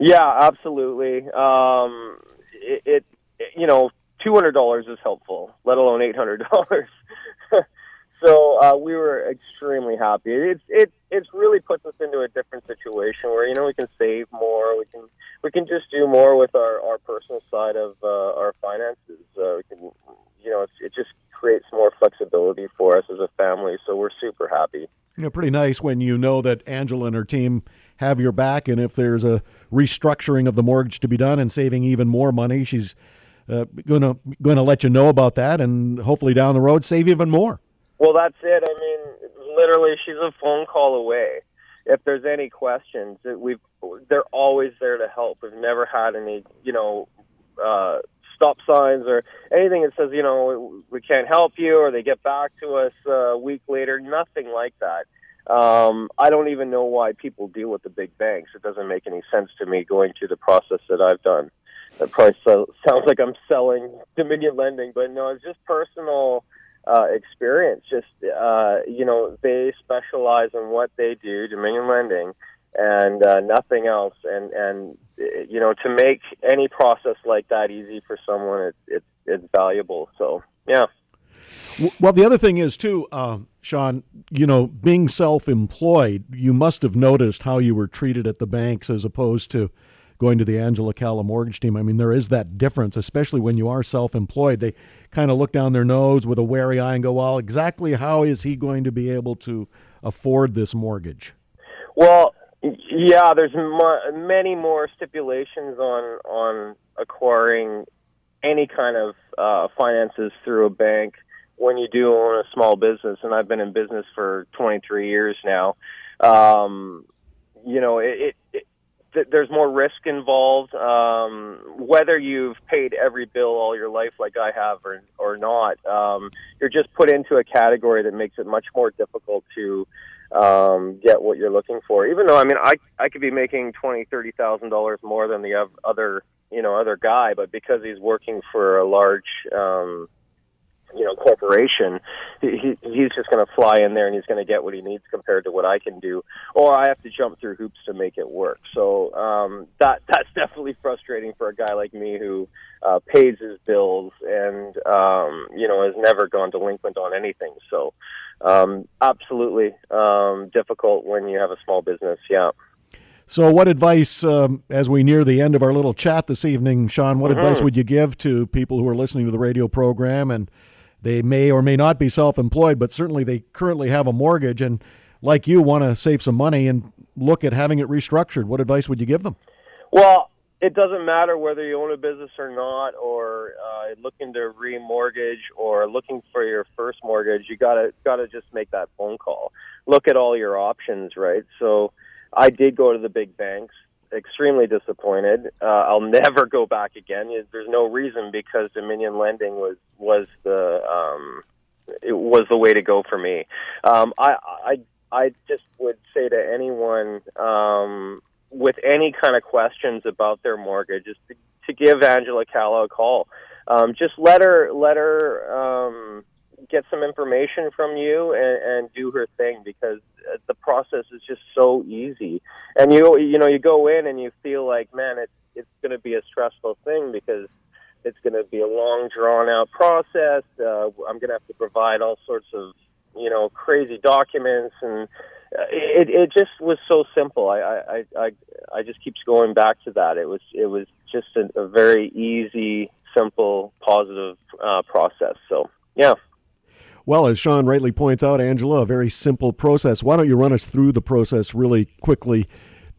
Yeah, 0.00 0.38
absolutely. 0.40 1.28
Um, 1.30 2.18
it, 2.54 2.82
it, 2.86 3.04
you 3.54 3.66
know, 3.66 3.90
two 4.24 4.34
hundred 4.34 4.52
dollars 4.52 4.86
is 4.88 4.98
helpful, 5.02 5.54
let 5.64 5.76
alone 5.76 6.00
eight 6.00 6.16
hundred 6.16 6.44
dollars. 6.50 6.88
So 8.24 8.60
uh, 8.62 8.76
we 8.76 8.94
were 8.94 9.30
extremely 9.30 9.96
happy. 9.96 10.32
It's 10.32 10.62
it 10.68 10.92
it's 11.10 11.28
really 11.32 11.60
puts 11.60 11.84
us 11.84 11.94
into 12.00 12.20
a 12.20 12.28
different 12.28 12.66
situation 12.66 13.30
where 13.30 13.46
you 13.46 13.54
know 13.54 13.66
we 13.66 13.74
can 13.74 13.88
save 13.98 14.26
more, 14.32 14.78
we 14.78 14.84
can 14.92 15.08
we 15.42 15.50
can 15.50 15.66
just 15.66 15.90
do 15.90 16.06
more 16.06 16.36
with 16.36 16.54
our 16.54 16.80
our 16.82 16.98
personal 16.98 17.42
side 17.50 17.76
of 17.76 17.96
uh, 18.02 18.06
our 18.06 18.54
finances. 18.60 19.24
Uh, 19.36 19.56
we 19.56 19.62
can, 19.68 19.90
you 20.42 20.50
know, 20.50 20.66
it 20.80 20.92
just 20.94 21.10
creates 21.32 21.64
more 21.72 21.92
flexibility 21.98 22.66
for 22.78 22.96
us 22.96 23.04
as 23.12 23.18
a 23.18 23.28
family. 23.36 23.76
So 23.86 23.96
we're 23.96 24.10
super 24.20 24.48
happy. 24.48 24.86
You 25.16 25.24
know, 25.24 25.30
pretty 25.30 25.50
nice 25.50 25.82
when 25.82 26.00
you 26.00 26.16
know 26.16 26.40
that 26.40 26.66
Angela 26.66 27.06
and 27.06 27.16
her 27.16 27.24
team 27.24 27.62
have 27.98 28.18
your 28.18 28.32
back, 28.32 28.68
and 28.68 28.80
if 28.80 28.94
there's 28.94 29.24
a 29.24 29.42
restructuring 29.70 30.48
of 30.48 30.54
the 30.54 30.62
mortgage 30.62 31.00
to 31.00 31.08
be 31.08 31.16
done 31.16 31.38
and 31.38 31.52
saving 31.52 31.84
even 31.84 32.08
more 32.08 32.32
money, 32.32 32.64
she's 32.64 32.94
going 33.48 34.02
to 34.02 34.16
going 34.40 34.56
to 34.56 34.62
let 34.62 34.82
you 34.82 34.90
know 34.90 35.08
about 35.08 35.34
that, 35.34 35.60
and 35.60 35.98
hopefully 35.98 36.32
down 36.32 36.54
the 36.54 36.60
road 36.60 36.84
save 36.84 37.08
even 37.08 37.30
more. 37.30 37.60
Well, 38.02 38.14
that's 38.14 38.34
it. 38.42 38.64
I 38.66 38.80
mean, 38.80 39.30
literally, 39.56 39.94
she's 40.04 40.16
a 40.16 40.32
phone 40.40 40.66
call 40.66 40.96
away. 40.96 41.42
If 41.86 42.02
there's 42.02 42.24
any 42.24 42.50
questions, 42.50 43.18
we've 43.24 43.60
they're 44.08 44.24
always 44.32 44.72
there 44.80 44.98
to 44.98 45.06
help. 45.06 45.38
We've 45.40 45.52
never 45.52 45.86
had 45.86 46.16
any, 46.16 46.42
you 46.64 46.72
know, 46.72 47.06
uh, 47.64 48.00
stop 48.34 48.56
signs 48.66 49.04
or 49.06 49.22
anything 49.56 49.82
that 49.82 49.92
says, 49.96 50.10
you 50.12 50.24
know, 50.24 50.82
we 50.90 51.00
can't 51.00 51.28
help 51.28 51.52
you, 51.58 51.76
or 51.76 51.92
they 51.92 52.02
get 52.02 52.20
back 52.24 52.50
to 52.60 52.74
us 52.74 52.92
uh, 53.06 53.12
a 53.12 53.38
week 53.38 53.62
later. 53.68 54.00
Nothing 54.00 54.52
like 54.52 54.74
that. 54.80 55.52
Um, 55.52 56.08
I 56.18 56.28
don't 56.28 56.48
even 56.48 56.70
know 56.70 56.82
why 56.82 57.12
people 57.12 57.46
deal 57.46 57.68
with 57.68 57.84
the 57.84 57.90
big 57.90 58.18
banks. 58.18 58.50
It 58.56 58.62
doesn't 58.62 58.88
make 58.88 59.06
any 59.06 59.22
sense 59.30 59.50
to 59.60 59.66
me 59.66 59.84
going 59.84 60.12
through 60.18 60.28
the 60.28 60.36
process 60.36 60.80
that 60.88 61.00
I've 61.00 61.22
done. 61.22 61.52
That 62.00 62.10
probably 62.10 62.36
so, 62.44 62.66
sounds 62.84 63.04
like 63.06 63.20
I'm 63.20 63.34
selling 63.48 63.96
Dominion 64.16 64.56
Lending, 64.56 64.90
but 64.92 65.12
no, 65.12 65.28
it's 65.28 65.44
just 65.44 65.64
personal 65.66 66.42
uh, 66.86 67.06
experience. 67.12 67.84
Just 67.88 68.06
uh, 68.24 68.78
you 68.86 69.04
know, 69.04 69.36
they 69.42 69.72
specialize 69.80 70.50
in 70.54 70.68
what 70.68 70.90
they 70.96 71.16
do, 71.22 71.48
Dominion 71.48 71.88
Lending, 71.88 72.32
and 72.76 73.24
uh, 73.24 73.40
nothing 73.40 73.86
else. 73.86 74.14
And 74.24 74.52
and 74.52 74.98
you 75.48 75.60
know, 75.60 75.74
to 75.82 75.88
make 75.88 76.20
any 76.42 76.68
process 76.68 77.16
like 77.24 77.48
that 77.48 77.70
easy 77.70 78.02
for 78.06 78.18
someone, 78.26 78.62
it, 78.62 78.74
it 78.86 79.04
it's 79.26 79.44
valuable. 79.54 80.08
So 80.18 80.42
yeah. 80.66 80.86
Well, 82.00 82.12
the 82.12 82.24
other 82.24 82.38
thing 82.38 82.58
is 82.58 82.76
too, 82.76 83.08
uh, 83.12 83.38
Sean. 83.60 84.02
You 84.30 84.46
know, 84.46 84.66
being 84.66 85.08
self-employed, 85.08 86.24
you 86.32 86.52
must 86.52 86.82
have 86.82 86.96
noticed 86.96 87.42
how 87.42 87.58
you 87.58 87.74
were 87.74 87.86
treated 87.86 88.26
at 88.26 88.38
the 88.38 88.46
banks 88.46 88.90
as 88.90 89.04
opposed 89.04 89.50
to 89.52 89.70
going 90.22 90.38
to 90.38 90.44
the 90.44 90.56
Angela 90.56 90.94
Calla 90.94 91.24
mortgage 91.24 91.58
team. 91.58 91.76
I 91.76 91.82
mean, 91.82 91.96
there 91.96 92.12
is 92.12 92.28
that 92.28 92.56
difference, 92.56 92.96
especially 92.96 93.40
when 93.40 93.58
you 93.58 93.68
are 93.68 93.82
self-employed. 93.82 94.60
They 94.60 94.72
kind 95.10 95.32
of 95.32 95.36
look 95.36 95.50
down 95.50 95.72
their 95.72 95.84
nose 95.84 96.24
with 96.24 96.38
a 96.38 96.44
wary 96.44 96.78
eye 96.78 96.94
and 96.94 97.02
go, 97.02 97.12
"Well, 97.12 97.38
exactly 97.38 97.94
how 97.94 98.22
is 98.22 98.44
he 98.44 98.54
going 98.54 98.84
to 98.84 98.92
be 98.92 99.10
able 99.10 99.34
to 99.36 99.68
afford 100.02 100.54
this 100.54 100.74
mortgage?" 100.74 101.34
Well, 101.96 102.34
yeah, 102.62 103.34
there's 103.34 103.52
many 104.14 104.54
more 104.54 104.88
stipulations 104.96 105.78
on 105.78 106.20
on 106.24 106.76
acquiring 106.96 107.84
any 108.44 108.68
kind 108.68 108.96
of 108.96 109.14
uh, 109.36 109.68
finances 109.76 110.30
through 110.44 110.66
a 110.66 110.70
bank 110.70 111.14
when 111.56 111.78
you 111.78 111.88
do 111.88 112.14
own 112.14 112.36
a 112.36 112.44
small 112.54 112.76
business, 112.76 113.18
and 113.24 113.34
I've 113.34 113.48
been 113.48 113.60
in 113.60 113.72
business 113.72 114.06
for 114.14 114.46
23 114.52 115.08
years 115.08 115.36
now, 115.44 115.76
um, 116.20 117.04
you 117.66 117.80
know, 117.80 117.98
it, 117.98 118.34
it, 118.52 118.66
it, 119.14 119.30
there's 119.30 119.50
more 119.50 119.70
risk 119.70 120.06
involved. 120.06 120.74
Um, 120.74 121.60
whether 121.76 122.18
you've 122.18 122.56
paid 122.68 122.94
every 122.94 123.26
bill 123.26 123.48
all 123.48 123.76
your 123.76 123.88
life, 123.88 124.12
like 124.18 124.36
I 124.36 124.50
have, 124.54 124.78
or 124.84 125.02
or 125.18 125.36
not, 125.36 125.84
um, 125.86 126.30
you're 126.60 126.70
just 126.70 126.92
put 126.94 127.10
into 127.10 127.36
a 127.36 127.44
category 127.44 128.02
that 128.02 128.14
makes 128.14 128.38
it 128.38 128.46
much 128.46 128.66
more 128.74 128.90
difficult 128.90 129.44
to 129.54 129.86
um, 130.32 131.00
get 131.02 131.22
what 131.22 131.38
you're 131.38 131.50
looking 131.50 131.80
for. 131.86 132.06
Even 132.06 132.26
though, 132.26 132.38
I 132.38 132.44
mean, 132.44 132.58
I 132.62 132.74
I 132.98 133.08
could 133.08 133.20
be 133.20 133.30
making 133.30 133.72
twenty, 133.72 134.04
thirty 134.04 134.32
thousand 134.32 134.70
dollars 134.70 134.98
more 135.02 135.28
than 135.28 135.42
the 135.42 135.68
other 135.84 136.22
you 136.50 136.62
know 136.62 136.78
other 136.78 136.96
guy, 136.96 137.34
but 137.34 137.50
because 137.50 137.82
he's 137.82 137.98
working 137.98 138.40
for 138.50 138.78
a 138.78 138.88
large 138.88 139.24
um, 139.56 140.08
you 140.94 141.04
know 141.04 141.14
corporation 141.14 142.00
he 142.40 142.76
he's 142.82 143.10
just 143.14 143.28
going 143.30 143.44
to 143.44 143.52
fly 143.54 143.76
in 143.84 143.94
there 143.94 144.06
and 144.06 144.14
he's 144.14 144.24
going 144.26 144.44
to 144.44 144.50
get 144.50 144.62
what 144.62 144.74
he 144.74 144.80
needs 144.80 145.02
compared 145.10 145.44
to 145.44 145.50
what 145.50 145.64
I 145.64 145.78
can 145.78 146.00
do 146.00 146.22
or 146.54 146.76
I 146.76 146.88
have 146.88 147.02
to 147.02 147.10
jump 147.10 147.40
through 147.40 147.56
hoops 147.56 147.78
to 147.86 147.94
make 147.94 148.18
it 148.18 148.28
work. 148.28 148.60
So 148.74 149.12
um 149.14 149.66
that 149.80 150.02
that's 150.08 150.28
definitely 150.34 150.76
frustrating 150.82 151.32
for 151.36 151.48
a 151.48 151.54
guy 151.54 151.74
like 151.74 151.94
me 151.94 152.18
who 152.18 152.48
uh 152.82 153.00
pays 153.06 153.36
his 153.40 153.58
bills 153.66 154.12
and 154.22 154.76
um 154.86 155.48
you 155.56 155.68
know 155.68 155.84
has 155.84 155.94
never 155.96 156.28
gone 156.28 156.50
delinquent 156.50 156.96
on 156.96 157.14
anything. 157.14 157.54
So 157.70 157.92
um 158.40 158.88
absolutely 159.00 159.74
um 159.90 160.50
difficult 160.52 161.04
when 161.04 161.28
you 161.28 161.38
have 161.38 161.50
a 161.50 161.56
small 161.64 161.82
business. 161.82 162.18
Yeah. 162.28 162.50
So, 163.32 163.50
what 163.50 163.66
advice, 163.66 164.24
um, 164.24 164.62
as 164.68 164.90
we 164.90 165.02
near 165.02 165.24
the 165.24 165.40
end 165.40 165.54
of 165.54 165.62
our 165.62 165.72
little 165.72 165.94
chat 165.94 166.26
this 166.26 166.44
evening, 166.44 166.88
Sean, 166.88 167.18
what 167.18 167.30
mm-hmm. 167.30 167.40
advice 167.40 167.62
would 167.62 167.76
you 167.76 167.82
give 167.82 168.18
to 168.18 168.46
people 168.48 168.78
who 168.78 168.86
are 168.86 168.94
listening 168.94 169.24
to 169.24 169.30
the 169.30 169.38
radio 169.38 169.68
program 169.68 170.30
and 170.30 170.50
they 171.02 171.20
may 171.20 171.50
or 171.50 171.62
may 171.62 171.76
not 171.76 171.98
be 171.98 172.08
self 172.08 172.38
employed, 172.38 172.78
but 172.78 172.92
certainly 172.92 173.24
they 173.24 173.40
currently 173.52 173.90
have 173.90 174.06
a 174.06 174.12
mortgage 174.12 174.62
and, 174.62 174.82
like 175.20 175.46
you, 175.46 175.60
want 175.60 175.84
to 175.84 175.94
save 175.94 176.22
some 176.22 176.36
money 176.36 176.68
and 176.68 176.92
look 177.16 177.44
at 177.44 177.52
having 177.52 177.78
it 177.78 177.88
restructured. 177.88 178.44
What 178.44 178.60
advice 178.60 178.88
would 178.88 179.00
you 179.00 179.06
give 179.06 179.22
them? 179.22 179.36
Well, 179.90 180.30
it 180.60 180.74
doesn't 180.74 181.04
matter 181.04 181.36
whether 181.36 181.66
you 181.66 181.80
own 181.80 181.92
a 181.92 181.96
business 181.96 182.30
or 182.38 182.50
not, 182.50 182.94
or 182.94 183.52
uh, 183.62 183.94
looking 184.00 184.32
to 184.34 184.52
remortgage 184.58 185.40
or 185.56 185.90
looking 185.90 186.22
for 186.32 186.44
your 186.44 186.66
first 186.76 187.00
mortgage. 187.02 187.46
You 187.48 187.56
gotta 187.56 187.92
gotta 188.04 188.28
just 188.28 188.46
make 188.52 188.70
that 188.70 188.88
phone 188.96 189.18
call. 189.18 189.52
Look 189.86 190.06
at 190.06 190.16
all 190.16 190.36
your 190.36 190.58
options, 190.58 191.16
right? 191.16 191.42
So, 191.58 191.92
I 192.32 192.50
did 192.50 192.76
go 192.76 192.92
to 192.92 192.98
the 192.98 193.08
big 193.08 193.36
banks 193.36 193.74
extremely 194.12 194.66
disappointed. 194.66 195.50
Uh, 195.60 195.64
I'll 195.64 196.00
never 196.20 196.46
go 196.46 196.66
back 196.66 196.96
again. 196.96 197.30
There's 197.52 197.68
no 197.68 197.86
reason 197.86 198.30
because 198.30 198.70
Dominion 198.72 199.18
Lending 199.18 199.54
was 199.54 199.76
was 199.98 200.26
the 200.42 200.82
um, 200.84 201.42
it 202.02 202.12
was 202.12 202.44
the 202.48 202.56
way 202.56 202.72
to 202.72 202.82
go 202.82 203.02
for 203.08 203.18
me. 203.18 203.46
Um, 203.84 204.12
I 204.18 204.36
I 204.64 204.76
I 205.10 205.34
just 205.48 205.64
would 205.78 205.98
say 206.14 206.28
to 206.28 206.50
anyone 206.54 207.20
um, 207.36 208.22
with 208.50 208.76
any 208.84 209.12
kind 209.12 209.36
of 209.36 209.42
questions 209.42 210.02
about 210.04 210.42
their 210.42 210.56
mortgage 210.56 211.04
to, 211.04 211.34
to 211.66 211.72
give 211.72 212.02
Angela 212.02 212.44
Calla 212.44 212.84
a 212.84 212.88
call. 212.88 213.28
Um, 213.68 213.94
just 213.94 214.14
let 214.18 214.42
her 214.42 214.72
let 214.72 214.96
her 214.96 215.52
um, 215.52 216.24
get 216.70 216.84
some 216.90 217.02
information 217.02 217.70
from 217.74 217.96
you 217.96 218.32
and, 218.34 218.62
and 218.62 218.94
do 218.94 219.10
her 219.10 219.26
thing 219.36 219.62
because 219.64 219.98
uh, 220.32 220.36
the 220.46 220.54
process 220.54 221.04
is 221.12 221.20
just 221.26 221.40
so 221.54 221.82
easy. 221.84 222.42
And 222.76 222.92
you 222.92 223.18
you 223.18 223.38
know 223.38 223.46
you 223.46 223.58
go 223.58 223.88
in 223.88 224.06
and 224.06 224.20
you 224.20 224.30
feel 224.42 224.66
like 224.66 224.94
man 224.94 225.18
it's 225.18 225.32
it's 225.54 225.68
going 225.82 225.92
to 225.92 225.98
be 225.98 226.14
a 226.14 226.22
stressful 226.30 226.78
thing 226.84 227.12
because 227.12 227.48
it's 228.04 228.18
going 228.22 228.32
to 228.32 228.44
be 228.50 228.60
a 228.60 228.66
long 228.66 229.08
drawn 229.14 229.48
out 229.48 229.70
process. 229.70 230.42
Uh, 230.58 230.86
I'm 231.08 231.18
going 231.18 231.28
to 231.28 231.34
have 231.34 231.46
to 231.46 231.54
provide 231.54 232.00
all 232.00 232.18
sorts 232.26 232.46
of 232.54 232.72
you 233.16 233.30
know 233.30 233.48
crazy 233.50 233.98
documents 234.02 234.74
and 234.82 235.08
uh, 235.58 235.64
it 235.70 236.08
it 236.08 236.32
just 236.32 236.60
was 236.60 236.78
so 236.88 237.04
simple. 237.14 237.50
I 237.50 237.60
I 237.60 238.04
I 238.18 238.30
I 238.74 238.82
just 238.82 239.02
keeps 239.02 239.20
going 239.24 239.54
back 239.54 239.82
to 239.84 239.92
that. 239.92 240.16
It 240.16 240.26
was 240.26 240.40
it 240.54 240.66
was 240.66 240.86
just 241.10 241.28
a, 241.36 241.60
a 241.60 241.68
very 241.68 242.08
easy, 242.08 242.90
simple, 243.16 243.72
positive 243.80 244.38
uh, 244.62 244.82
process. 244.82 245.36
So 245.48 245.68
yeah. 245.94 246.14
Well, 247.04 247.26
as 247.26 247.38
Sean 247.38 247.66
rightly 247.66 247.90
points 247.90 248.22
out, 248.22 248.40
Angela, 248.40 248.82
a 248.82 248.86
very 248.86 249.08
simple 249.08 249.52
process. 249.52 250.04
Why 250.04 250.16
don't 250.16 250.28
you 250.28 250.36
run 250.36 250.52
us 250.52 250.64
through 250.64 250.92
the 250.92 251.02
process 251.02 251.52
really 251.52 251.86
quickly? 252.00 252.46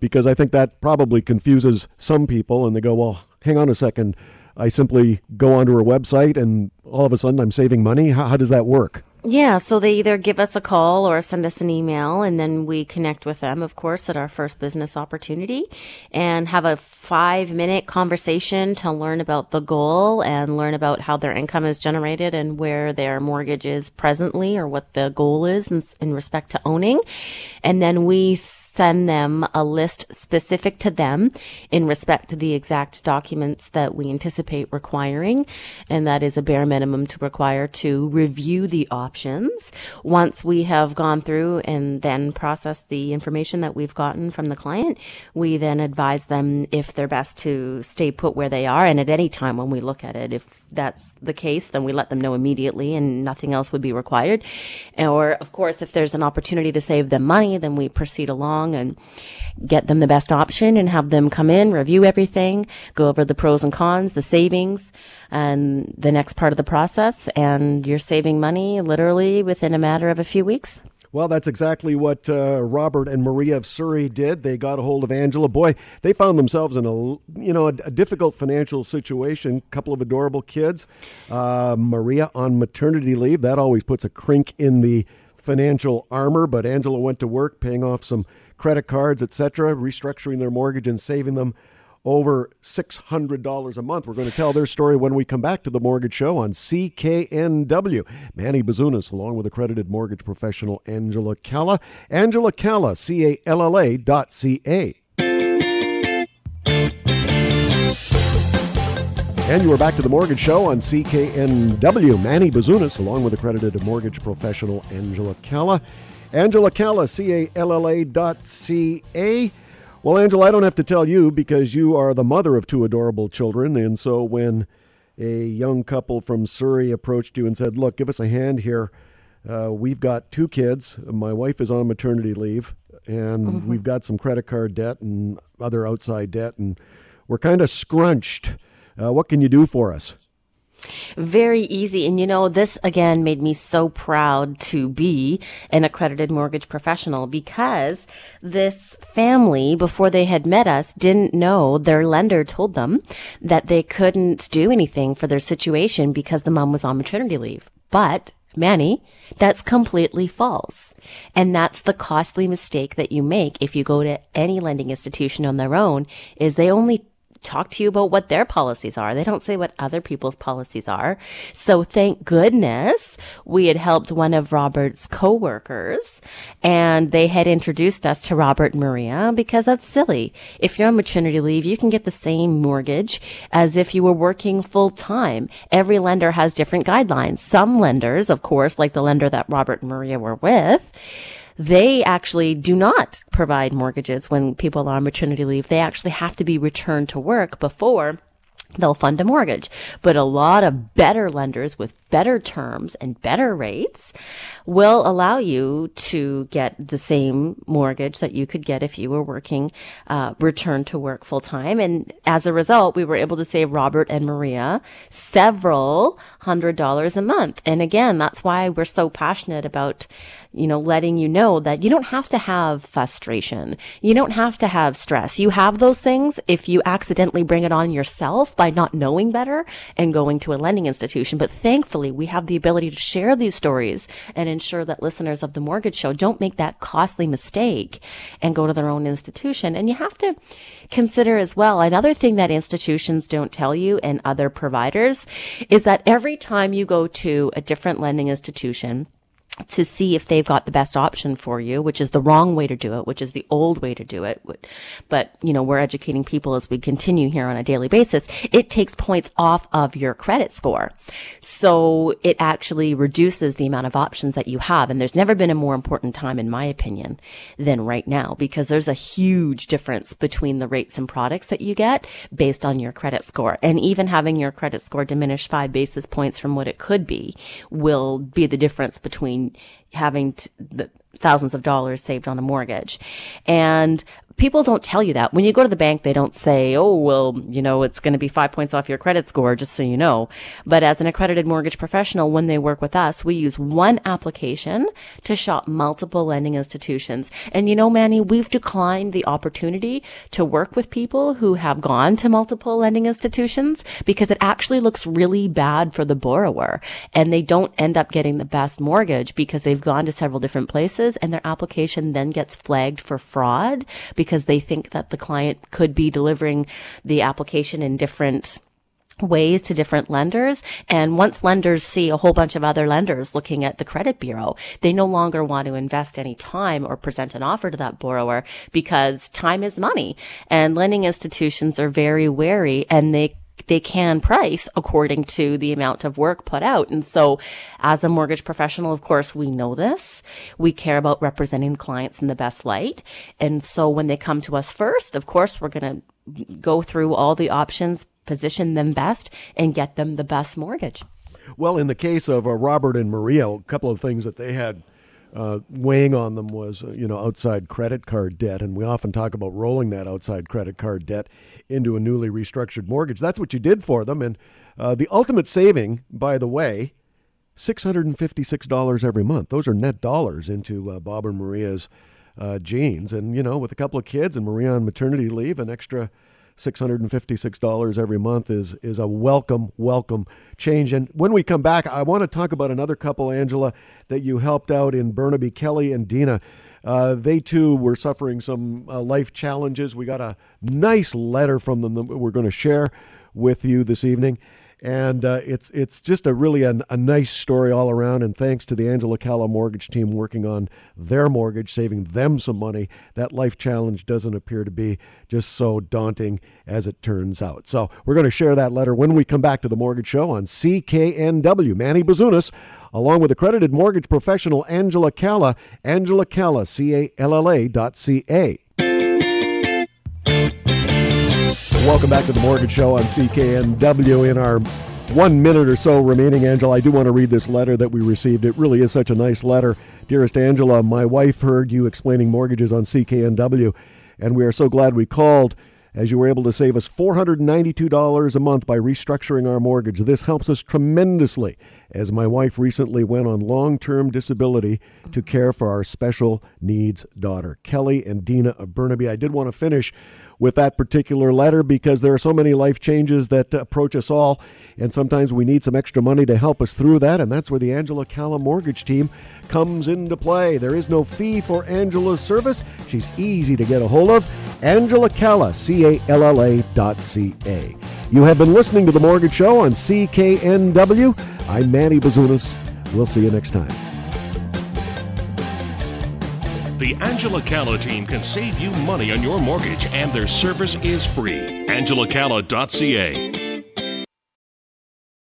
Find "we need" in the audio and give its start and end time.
455.31-455.63